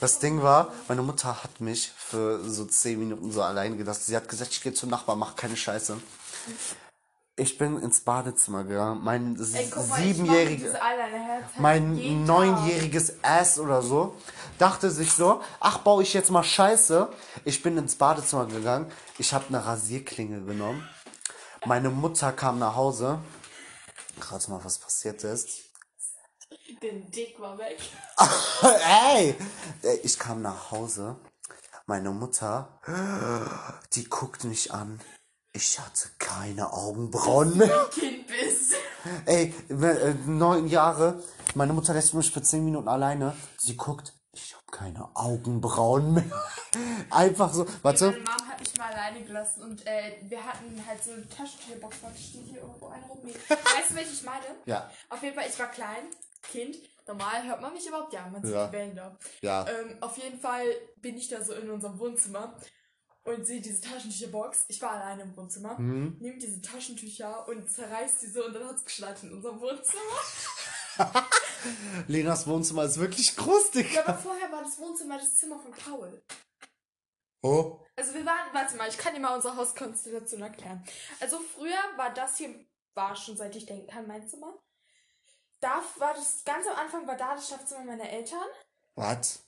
Das 0.00 0.18
Ding 0.18 0.42
war, 0.42 0.72
meine 0.88 1.02
Mutter 1.02 1.42
hat 1.42 1.60
mich 1.60 1.92
für 1.96 2.44
so 2.48 2.64
10 2.64 2.98
Minuten 2.98 3.32
so 3.32 3.42
alleine 3.42 3.76
gelassen. 3.76 4.02
Sie 4.06 4.16
hat 4.16 4.28
gesagt, 4.28 4.52
ich 4.52 4.62
gehe 4.62 4.74
zum 4.74 4.90
Nachbarn, 4.90 5.18
mach 5.18 5.36
keine 5.36 5.56
Scheiße. 5.56 5.96
Ich 7.36 7.58
bin 7.58 7.80
ins 7.80 8.00
Badezimmer 8.00 8.62
gegangen. 8.62 9.02
Mein 9.02 9.36
Ey, 9.36 9.70
mal, 10.18 11.10
Herz 11.10 11.44
mein 11.58 12.24
neunjähriges 12.24 13.14
Ass 13.22 13.58
oder 13.58 13.82
so, 13.82 14.14
dachte 14.58 14.88
sich 14.88 15.10
so, 15.12 15.40
ach, 15.58 15.78
baue 15.78 16.04
ich 16.04 16.14
jetzt 16.14 16.30
mal 16.30 16.44
Scheiße. 16.44 17.08
Ich 17.44 17.60
bin 17.62 17.76
ins 17.76 17.96
Badezimmer 17.96 18.46
gegangen. 18.46 18.86
Ich 19.18 19.32
habe 19.32 19.46
eine 19.48 19.66
Rasierklinge 19.66 20.42
genommen. 20.42 20.88
Meine 21.64 21.90
Mutter 21.90 22.30
kam 22.30 22.60
nach 22.60 22.76
Hause. 22.76 23.18
Gerade 24.20 24.50
mal, 24.50 24.64
was 24.64 24.78
passiert 24.78 25.24
ist. 25.24 25.48
Den 26.82 27.10
Dick 27.10 27.38
war 27.40 27.58
weg. 27.58 27.78
Ey! 29.16 29.34
Ich 30.02 30.18
kam 30.18 30.42
nach 30.42 30.70
Hause. 30.70 31.16
Meine 31.86 32.10
Mutter, 32.10 32.80
die 33.92 34.04
guckt 34.04 34.44
mich 34.44 34.72
an. 34.72 35.00
Ich 35.52 35.78
hatte 35.78 36.08
keine 36.18 36.72
Augenbrauen 36.72 37.56
mehr. 37.58 37.88
Kind 37.92 38.26
bist. 38.26 38.74
Ey, 39.26 39.54
äh, 39.68 40.14
neun 40.26 40.66
Jahre. 40.66 41.22
Meine 41.54 41.74
Mutter 41.74 41.92
lässt 41.92 42.14
mich 42.14 42.30
für 42.30 42.42
zehn 42.42 42.64
Minuten 42.64 42.88
alleine. 42.88 43.36
Sie 43.58 43.76
guckt, 43.76 44.13
keine 44.74 45.08
Augenbrauen 45.14 46.14
mehr. 46.14 46.24
Einfach 47.10 47.52
so. 47.54 47.64
Warte. 47.82 48.06
Meine 48.10 48.18
Mom 48.24 48.48
hat 48.48 48.60
mich 48.60 48.76
mal 48.76 48.92
alleine 48.92 49.22
gelassen 49.22 49.62
und 49.62 49.86
äh, 49.86 50.16
wir 50.22 50.44
hatten 50.44 50.82
halt 50.86 51.02
so 51.02 51.12
eine 51.12 51.28
Taschentierbox. 51.28 51.96
Warte, 52.02 52.18
steht 52.18 52.46
hier 52.50 52.60
irgendwo 52.60 52.88
eine 52.88 53.04
rum? 53.06 53.20
Weißt 53.48 53.90
du, 53.90 53.94
welche 53.94 54.12
ich 54.12 54.22
meine? 54.24 54.44
Ja. 54.66 54.90
Auf 55.08 55.22
jeden 55.22 55.34
Fall, 55.36 55.48
ich 55.48 55.58
war 55.58 55.70
klein, 55.70 56.04
Kind. 56.42 56.76
Normal 57.06 57.44
hört 57.46 57.60
man 57.60 57.72
mich 57.72 57.86
überhaupt, 57.86 58.12
ja, 58.12 58.26
man 58.28 58.42
sieht 58.42 58.54
Ja. 58.54 58.66
die 58.66 58.72
Wellen 58.72 58.96
da. 58.96 59.16
Ja. 59.42 59.66
Ähm, 59.68 59.96
auf 60.00 60.16
jeden 60.16 60.40
Fall 60.40 60.64
bin 60.96 61.16
ich 61.16 61.28
da 61.28 61.42
so 61.44 61.52
in 61.52 61.70
unserem 61.70 61.98
Wohnzimmer 61.98 62.54
und 63.24 63.46
sehe 63.46 63.60
diese 63.60 63.80
Taschentücherbox. 63.82 64.64
Ich 64.68 64.80
war 64.82 64.92
alleine 64.92 65.22
im 65.22 65.36
Wohnzimmer. 65.36 65.78
Mhm. 65.78 66.16
Nehme 66.20 66.38
diese 66.38 66.60
Taschentücher 66.62 67.46
und 67.46 67.70
zerreiß 67.70 68.18
diese 68.22 68.42
und 68.44 68.54
dann 68.54 68.66
hat's 68.68 68.84
geschneit 68.84 69.22
in 69.22 69.32
unserem 69.34 69.60
Wohnzimmer. 69.60 70.00
Lenas 72.08 72.46
Wohnzimmer 72.46 72.84
ist 72.84 72.98
wirklich 72.98 73.36
groß, 73.36 73.72
Ja, 73.74 73.82
Digga. 73.82 74.04
aber 74.04 74.18
vorher 74.18 74.50
war 74.52 74.62
das 74.62 74.78
Wohnzimmer 74.78 75.18
das 75.18 75.36
Zimmer 75.36 75.58
von 75.58 75.72
Paul. 75.72 76.22
Oh. 77.42 77.78
Also 77.96 78.14
wir 78.14 78.24
waren, 78.24 78.52
warte 78.52 78.76
mal, 78.76 78.88
ich 78.88 78.96
kann 78.98 79.14
dir 79.14 79.20
mal 79.20 79.34
unsere 79.34 79.54
Hauskonstellation 79.56 80.40
erklären. 80.42 80.82
Also 81.20 81.38
früher 81.40 81.78
war 81.96 82.12
das 82.12 82.38
hier, 82.38 82.54
war 82.94 83.14
schon 83.14 83.36
seit 83.36 83.54
ich 83.54 83.66
denken 83.66 83.86
kann, 83.86 84.06
mein 84.06 84.26
Zimmer. 84.28 84.58
Da 85.60 85.82
war 85.98 86.14
das, 86.14 86.42
ganz 86.44 86.66
am 86.66 86.76
Anfang 86.76 87.06
war 87.06 87.16
da 87.16 87.34
das 87.34 87.48
Schlafzimmer 87.48 87.84
meiner 87.84 88.08
Eltern, 88.08 88.46
Was? 88.94 89.44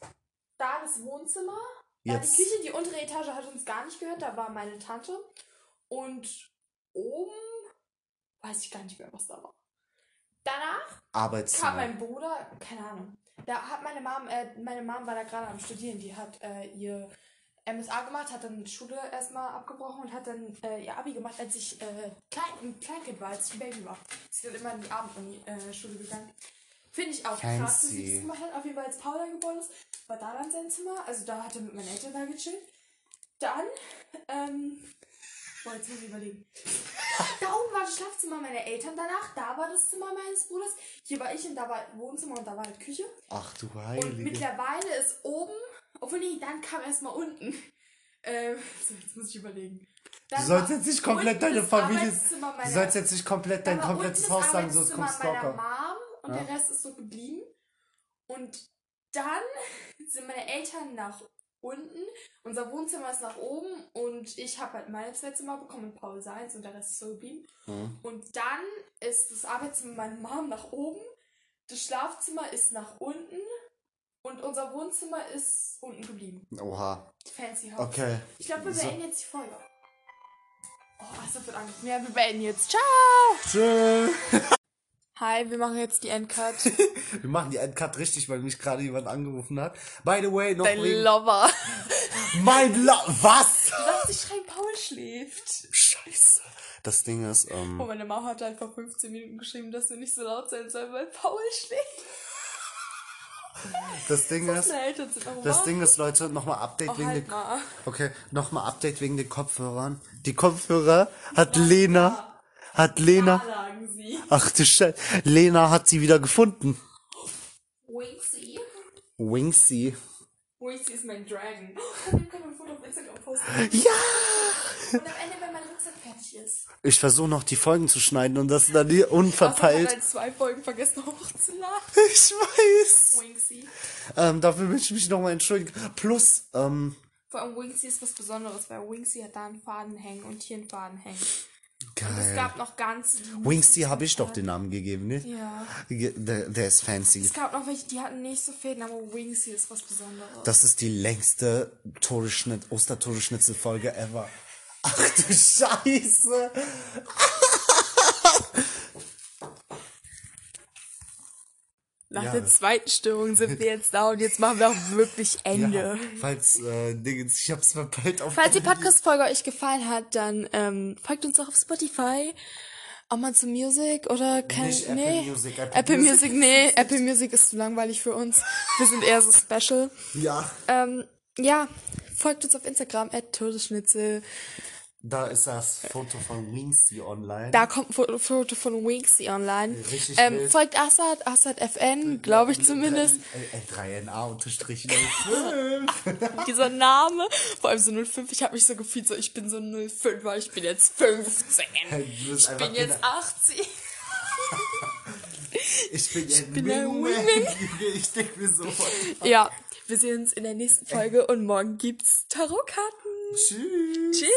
da 0.58 0.80
das 0.80 1.02
Wohnzimmer, 1.02 1.58
Jetzt. 2.04 2.32
da 2.32 2.36
die 2.36 2.42
Küche, 2.44 2.62
die 2.62 2.70
untere 2.70 3.00
Etage 3.00 3.28
hat 3.28 3.46
uns 3.46 3.64
gar 3.64 3.84
nicht 3.84 3.98
gehört, 4.00 4.22
da 4.22 4.36
war 4.36 4.50
meine 4.50 4.78
Tante. 4.78 5.18
Und 5.88 6.50
oben 6.92 7.32
weiß 8.42 8.62
ich 8.62 8.70
gar 8.70 8.82
nicht 8.84 8.98
mehr, 8.98 9.12
was 9.12 9.26
da 9.26 9.42
war. 9.42 9.54
Danach 10.46 11.42
kam 11.60 11.76
mein 11.76 11.98
Bruder, 11.98 12.46
keine 12.60 12.88
Ahnung. 12.88 13.16
Da 13.46 13.60
hat 13.62 13.82
meine 13.82 14.00
Mom, 14.00 14.28
äh, 14.28 14.58
meine 14.60 14.82
Mom 14.82 15.06
war 15.06 15.14
da 15.14 15.24
gerade 15.24 15.48
am 15.48 15.58
Studieren, 15.58 15.98
die 15.98 16.14
hat 16.14 16.40
äh, 16.42 16.66
ihr 16.68 17.08
MSA 17.64 18.02
gemacht, 18.02 18.32
hat 18.32 18.44
dann 18.44 18.64
die 18.64 18.70
Schule 18.70 18.96
erstmal 19.10 19.54
abgebrochen 19.54 20.04
und 20.04 20.12
hat 20.12 20.26
dann 20.26 20.56
äh, 20.62 20.84
ihr 20.84 20.96
Abi 20.96 21.14
gemacht, 21.14 21.34
als 21.38 21.56
ich 21.56 21.80
äh, 21.80 22.10
klein, 22.30 22.44
ein 22.62 22.78
Kleinkind 22.80 23.20
war, 23.20 23.30
als 23.30 23.48
ich 23.48 23.54
ein 23.54 23.58
Baby 23.58 23.84
war. 23.84 23.98
Sie 24.30 24.46
ist 24.46 24.56
immer 24.56 24.74
in 24.74 24.82
die 24.82 24.90
Abenduni-Schule 24.90 25.70
äh, 25.70 25.74
Schule 25.74 25.94
gegangen. 25.94 26.32
Finde 26.92 27.10
ich 27.10 27.26
auch 27.26 27.38
krass, 27.38 27.58
dass 27.58 27.82
sie 27.82 27.96
Fancy. 27.96 28.12
das 28.12 28.20
gemacht 28.22 28.40
hat. 28.40 28.54
Auf 28.54 28.64
jeden 28.64 28.76
Fall, 28.76 28.86
als 28.86 28.98
Paul 28.98 29.18
da 29.18 29.26
geboren 29.26 29.58
ist, 29.58 29.70
war 30.06 30.16
da 30.16 30.32
dann 30.32 30.50
sein 30.50 30.70
Zimmer. 30.70 31.04
Also 31.06 31.24
da 31.24 31.42
hat 31.42 31.56
er 31.56 31.62
mit 31.62 31.74
meinen 31.74 31.88
Eltern 31.88 32.12
da 32.12 32.24
gechillt. 32.24 32.62
Dann, 33.40 33.66
ähm, 34.28 34.78
boah, 35.64 35.74
jetzt 35.74 35.88
muss 35.88 35.98
ich 35.98 36.08
überlegen. 36.08 36.46
Da 37.40 37.52
oben 37.52 37.72
war 37.74 37.80
das 37.80 37.96
Schlafzimmer 37.96 38.36
meiner 38.40 38.64
Eltern 38.66 38.94
danach, 38.96 39.34
da 39.34 39.56
war 39.56 39.68
das 39.68 39.90
Zimmer 39.90 40.12
meines 40.14 40.48
Bruders. 40.48 40.72
Hier 41.04 41.20
war 41.20 41.34
ich 41.34 41.44
und 41.46 41.54
da 41.56 41.68
war 41.68 41.86
Wohnzimmer 41.96 42.38
und 42.38 42.46
da 42.46 42.56
war 42.56 42.64
halt 42.64 42.78
Küche. 42.80 43.04
Ach 43.28 43.52
du 43.54 43.66
Und 43.66 43.86
Heilige. 43.86 44.22
mittlerweile 44.22 44.96
ist 45.00 45.18
oben, 45.22 45.52
obwohl 46.00 46.18
nee, 46.18 46.38
dann 46.40 46.60
kam 46.60 46.82
erstmal 46.82 47.14
unten. 47.14 47.54
Ähm, 48.28 48.56
so, 48.84 48.92
jetzt 48.94 49.16
muss 49.16 49.28
ich 49.28 49.36
überlegen. 49.36 49.86
Dann 50.28 50.40
Du 50.40 50.46
sollst 50.48 50.70
jetzt 50.70 50.86
nicht 50.86 51.00
komplett 51.00 51.40
deine 51.40 51.62
Familie. 51.62 52.00
Arbeitszimmer 52.08 52.50
Du 52.50 52.56
meiner- 52.58 52.70
sollst 52.72 52.94
jetzt 52.96 53.12
nicht 53.12 53.24
komplett 53.24 53.64
dein 53.64 53.80
komplettes 53.80 54.28
Haus 54.28 54.50
sagen, 54.50 54.68
sonst 54.72 54.90
kommt 54.94 55.02
Arbeitszimmer 55.08 55.32
meiner. 55.34 55.52
Mom 55.52 55.96
und 56.22 56.34
Ja. 56.34 56.42
der 56.42 56.56
Rest 56.56 56.70
ist 56.72 56.82
so 56.82 56.92
geblieben. 56.94 57.42
Und 58.26 58.68
dann 59.12 59.42
sind 60.08 60.26
meine 60.26 60.44
Eltern 60.52 60.96
nach 60.96 61.20
unten, 61.66 61.98
unser 62.44 62.70
Wohnzimmer 62.70 63.10
ist 63.10 63.22
nach 63.22 63.36
oben 63.36 63.84
und 63.92 64.38
ich 64.38 64.58
habe 64.58 64.74
halt 64.74 64.88
meine 64.88 65.12
zwei 65.12 65.32
Zimmer 65.32 65.58
bekommen 65.58 65.84
und 65.92 65.94
Paul 65.96 66.20
seins 66.22 66.54
und 66.54 66.62
der 66.62 66.74
Rest 66.74 66.90
ist 66.92 66.98
so 67.00 67.08
geblieben. 67.08 67.46
Mhm. 67.66 67.98
Und 68.02 68.36
dann 68.36 68.60
ist 69.00 69.30
das 69.30 69.44
Arbeitszimmer 69.44 69.94
meiner 69.94 70.16
Mom 70.16 70.48
nach 70.48 70.72
oben, 70.72 71.00
das 71.68 71.82
Schlafzimmer 71.82 72.52
ist 72.52 72.72
nach 72.72 73.00
unten 73.00 73.40
und 74.22 74.42
unser 74.42 74.72
Wohnzimmer 74.72 75.26
ist 75.34 75.78
unten 75.80 76.06
geblieben. 76.06 76.46
Oha. 76.60 77.12
Fancy 77.34 77.70
House. 77.70 77.80
Okay. 77.88 78.18
Ich 78.38 78.46
glaube, 78.46 78.64
wir 78.66 78.72
So. 78.74 78.82
beenden 78.86 79.02
jetzt 79.08 79.20
die 79.20 79.26
Folge. 79.26 79.56
Oh, 80.98 81.04
es 81.28 81.34
wird 81.34 81.56
angerufen. 81.56 81.86
Ja, 81.86 82.00
wir 82.00 82.10
beenden 82.10 82.42
jetzt. 82.42 82.70
Ciao! 82.70 82.82
Tschö. 83.50 84.08
Hi, 85.18 85.50
wir 85.50 85.56
machen 85.56 85.78
jetzt 85.78 86.02
die 86.02 86.10
Endcut. 86.10 86.54
Wir 87.22 87.30
machen 87.30 87.50
die 87.50 87.56
Endcut 87.56 87.96
richtig, 87.96 88.28
weil 88.28 88.40
mich 88.40 88.58
gerade 88.58 88.82
jemand 88.82 89.06
angerufen 89.06 89.58
hat. 89.58 89.74
By 90.04 90.18
the 90.20 90.30
way, 90.30 90.54
noch 90.54 90.66
Dein 90.66 90.82
wegen... 90.82 91.02
Lover. 91.02 91.48
Mein 92.42 92.84
La 92.84 93.02
Was? 93.22 93.70
Darfst 93.70 94.08
nicht 94.08 94.28
schreien, 94.28 94.44
Paul 94.46 94.76
schläft. 94.76 95.68
Scheiße. 95.70 96.42
Das 96.82 97.02
Ding 97.02 97.30
ist, 97.30 97.50
ähm... 97.50 97.80
Oh, 97.80 97.86
meine 97.86 98.04
Mama 98.04 98.28
hat 98.28 98.42
halt 98.42 98.58
vor 98.58 98.70
15 98.70 99.10
Minuten 99.10 99.38
geschrieben, 99.38 99.72
dass 99.72 99.88
wir 99.88 99.96
nicht 99.96 100.14
so 100.14 100.22
laut 100.22 100.50
sein 100.50 100.68
sollen, 100.68 100.92
weil 100.92 101.06
Paul 101.06 101.40
schläft. 101.66 102.04
Das 104.08 104.28
Ding 104.28 104.46
ist... 104.50 104.68
Eltern 104.70 105.10
sind 105.10 105.24
noch 105.24 105.42
Das. 105.42 105.64
Ding 105.64 105.80
ist, 105.80 105.96
Leute, 105.96 106.28
nochmal 106.28 106.58
Update 106.58 106.90
Oh, 106.90 106.98
wegen 106.98 107.08
halt 107.08 107.24
den... 107.24 107.30
mal. 107.30 107.58
Okay, 107.86 108.10
nochmal 108.32 108.68
Update 108.68 109.00
wegen 109.00 109.16
den 109.16 109.30
Kopfhörern. 109.30 109.98
Die 110.26 110.34
Kopfhörer 110.34 111.08
hat 111.34 111.56
Lena... 111.56 112.34
Hat 112.76 112.98
Lena... 112.98 113.42
Ach 114.28 114.50
du 114.50 114.64
Scheiße. 114.64 114.94
Lena 115.24 115.70
hat 115.70 115.88
sie 115.88 116.00
wieder 116.00 116.18
gefunden. 116.18 116.78
Wingsy. 117.86 118.58
Wingsy. 119.18 119.96
Wingsy 120.60 120.92
ist 120.92 121.04
mein 121.04 121.26
Dragon. 121.26 121.70
Oh, 121.76 122.12
wir 122.18 122.26
können 122.26 122.44
ein 122.44 122.56
Foto 122.56 122.72
auf 122.72 122.84
Instagram 122.84 123.14
posten. 123.24 123.46
Ja! 123.72 123.90
Und 124.92 125.00
am 125.00 125.06
Ende, 125.06 125.36
wenn 125.40 125.52
mein 125.52 125.62
Rucksack 125.62 125.94
fertig 126.02 126.36
ist. 126.36 126.66
Ich 126.82 126.98
versuche 126.98 127.28
noch 127.28 127.44
die 127.44 127.56
Folgen 127.56 127.88
zu 127.88 127.98
schneiden 128.00 128.36
und 128.38 128.48
das 128.48 128.70
dann 128.72 128.88
die 128.88 129.04
Außer 129.04 129.06
ich 129.06 129.12
unverpeilt. 129.12 129.90
habe 129.90 130.00
zwei 130.00 130.32
Folgen 130.32 130.62
vergessen 130.62 131.04
hochzuladen. 131.06 131.82
Ich 132.12 132.30
weiß. 132.32 133.20
Wingsy. 133.22 133.68
Ähm, 134.16 134.40
dafür 134.40 134.64
möchte 134.64 134.86
ich 134.86 134.92
mich 134.92 135.08
nochmal 135.08 135.32
entschuldigen. 135.32 135.72
Plus, 135.96 136.44
ähm, 136.54 136.96
Vor 137.28 137.42
allem 137.42 137.56
Wingsy 137.56 137.86
ist 137.88 138.02
was 138.02 138.12
Besonderes, 138.12 138.68
weil 138.68 138.80
Wingsy 138.88 139.20
hat 139.22 139.34
da 139.36 139.46
einen 139.46 139.60
Faden 139.60 139.96
hängen 139.96 140.24
und 140.24 140.42
hier 140.42 140.56
einen 140.58 140.68
Faden 140.68 140.98
hängen. 140.98 141.18
Es 141.98 142.04
geil. 142.04 142.34
gab 142.36 142.56
noch 142.58 142.76
ganz... 142.76 143.16
Wingsy 143.42 143.82
habe 143.82 144.04
ich 144.04 144.16
doch 144.16 144.30
den 144.30 144.46
Namen 144.46 144.70
gegeben, 144.70 145.06
ne? 145.06 145.22
Ja. 145.26 145.66
Der, 145.88 146.48
der 146.48 146.68
ist 146.68 146.82
fancy. 146.82 147.20
Es 147.24 147.32
gab 147.32 147.52
noch 147.52 147.66
welche, 147.66 147.86
die 147.86 148.00
hatten 148.00 148.20
nicht 148.22 148.44
so 148.44 148.52
Fäden, 148.52 148.82
aber 148.82 148.94
Wingsy 149.12 149.52
ist 149.52 149.70
was 149.70 149.82
Besonderes. 149.82 150.28
Das 150.44 150.64
ist 150.64 150.80
die 150.82 150.90
längste 150.90 151.72
Todesschnitt, 152.00 152.70
Ostertodesschnitzelfolge 152.70 153.94
ever. 153.96 154.28
Ach 154.82 154.94
du 154.94 155.22
Scheiße. 155.32 156.50
Nach 162.08 162.22
Ja. 162.22 162.32
der 162.32 162.46
zweiten 162.46 162.88
Störung 162.88 163.34
sind 163.34 163.58
wir 163.58 163.66
jetzt 163.66 163.92
da 163.92 164.10
und 164.10 164.20
jetzt 164.20 164.38
machen 164.38 164.60
wir 164.60 164.70
auch 164.70 164.90
wirklich 164.90 165.38
Ende. 165.42 165.76
Ja, 165.78 165.98
falls, 166.20 166.60
äh, 166.60 166.94
Dingens, 166.94 167.40
ich 167.42 167.50
hab's 167.50 167.72
verpeilt 167.72 168.22
auf 168.22 168.34
Falls 168.34 168.52
die 168.52 168.60
Podcast-Folge 168.60 169.24
euch 169.24 169.42
gefallen 169.42 169.88
hat, 169.88 170.14
dann 170.14 170.48
ähm, 170.52 170.96
folgt 171.02 171.24
uns 171.24 171.40
auch 171.40 171.48
auf 171.48 171.56
Spotify. 171.56 172.32
Amazon 173.08 173.50
Music 173.52 174.10
oder 174.10 174.42
kein 174.42 174.66
Nicht 174.66 174.88
Apple 174.88 174.94
nee. 174.96 175.22
Music, 175.22 175.58
Apple 175.58 175.78
Apple 175.78 175.98
Music. 175.98 176.10
Music, 176.10 176.32
nee, 176.32 176.72
Apple 176.74 176.98
Music 177.00 177.32
ist 177.32 177.50
zu 177.50 177.56
langweilig 177.56 178.02
für 178.02 178.14
uns. 178.14 178.42
Wir 178.78 178.86
sind 178.86 179.04
eher 179.04 179.22
so 179.22 179.30
special. 179.32 179.90
Ja. 180.14 180.50
Ähm, 180.66 181.04
ja, 181.38 181.68
folgt 182.16 182.44
uns 182.44 182.54
auf 182.56 182.64
Instagram 182.64 183.10
at 183.12 183.32
Todesschnitzel. 183.32 184.22
Da 185.08 185.26
ist 185.28 185.46
das 185.46 185.80
Foto 185.92 186.18
von 186.18 186.52
Wingsy 186.52 187.00
online. 187.00 187.50
Da 187.52 187.66
kommt 187.66 187.90
ein 187.90 188.18
Foto, 188.18 188.54
von 188.56 188.84
Winksy 188.84 189.28
online. 189.28 189.76
Richtig 189.92 190.18
Ähm, 190.18 190.38
wild. 190.38 190.50
folgt 190.50 190.76
Assad, 190.78 191.24
Assad 191.26 191.60
FN, 191.60 192.20
glaube 192.22 192.50
ich 192.52 192.64
zumindest. 192.64 193.16
L3NA 193.70 194.30
unterstrich 194.30 194.88
05. 194.88 195.92
Dieser 196.48 196.70
Name, 196.70 197.28
vor 197.60 197.70
allem 197.70 197.78
so 197.78 197.92
05, 197.92 198.32
ich 198.32 198.42
habe 198.42 198.54
mich 198.54 198.66
so 198.66 198.74
gefühlt, 198.74 199.06
so 199.06 199.14
ich 199.14 199.32
bin 199.32 199.48
so 199.48 199.58
05, 199.60 200.24
weil 200.24 200.40
ich 200.40 200.50
bin 200.50 200.64
jetzt 200.64 200.94
15. 200.96 201.66
Du 201.90 202.32
bist 202.32 202.50
Ich 202.50 202.56
bin 202.56 202.74
jetzt 202.74 202.94
genau- 202.96 203.06
18. 203.18 203.56
Ich 205.92 206.12
bin 206.12 206.24
ein 206.24 206.52
bin 206.52 206.70
ein 206.70 206.86
Wingman. 206.88 207.04
Wingman. 207.26 207.54
Ich 207.94 208.10
denke 208.12 208.40
mir 208.40 208.48
so. 208.52 208.66
Ja, 209.24 209.50
wir 209.86 209.98
sehen 209.98 210.20
uns 210.22 210.32
in 210.32 210.42
der 210.44 210.54
nächsten 210.54 210.84
Folge 210.86 211.26
und 211.26 211.44
morgen 211.44 211.78
gibt's 211.78 212.26
Tarotkarten. 212.28 213.10
Tschüss. 213.36 214.18
Tschüss. 214.20 214.30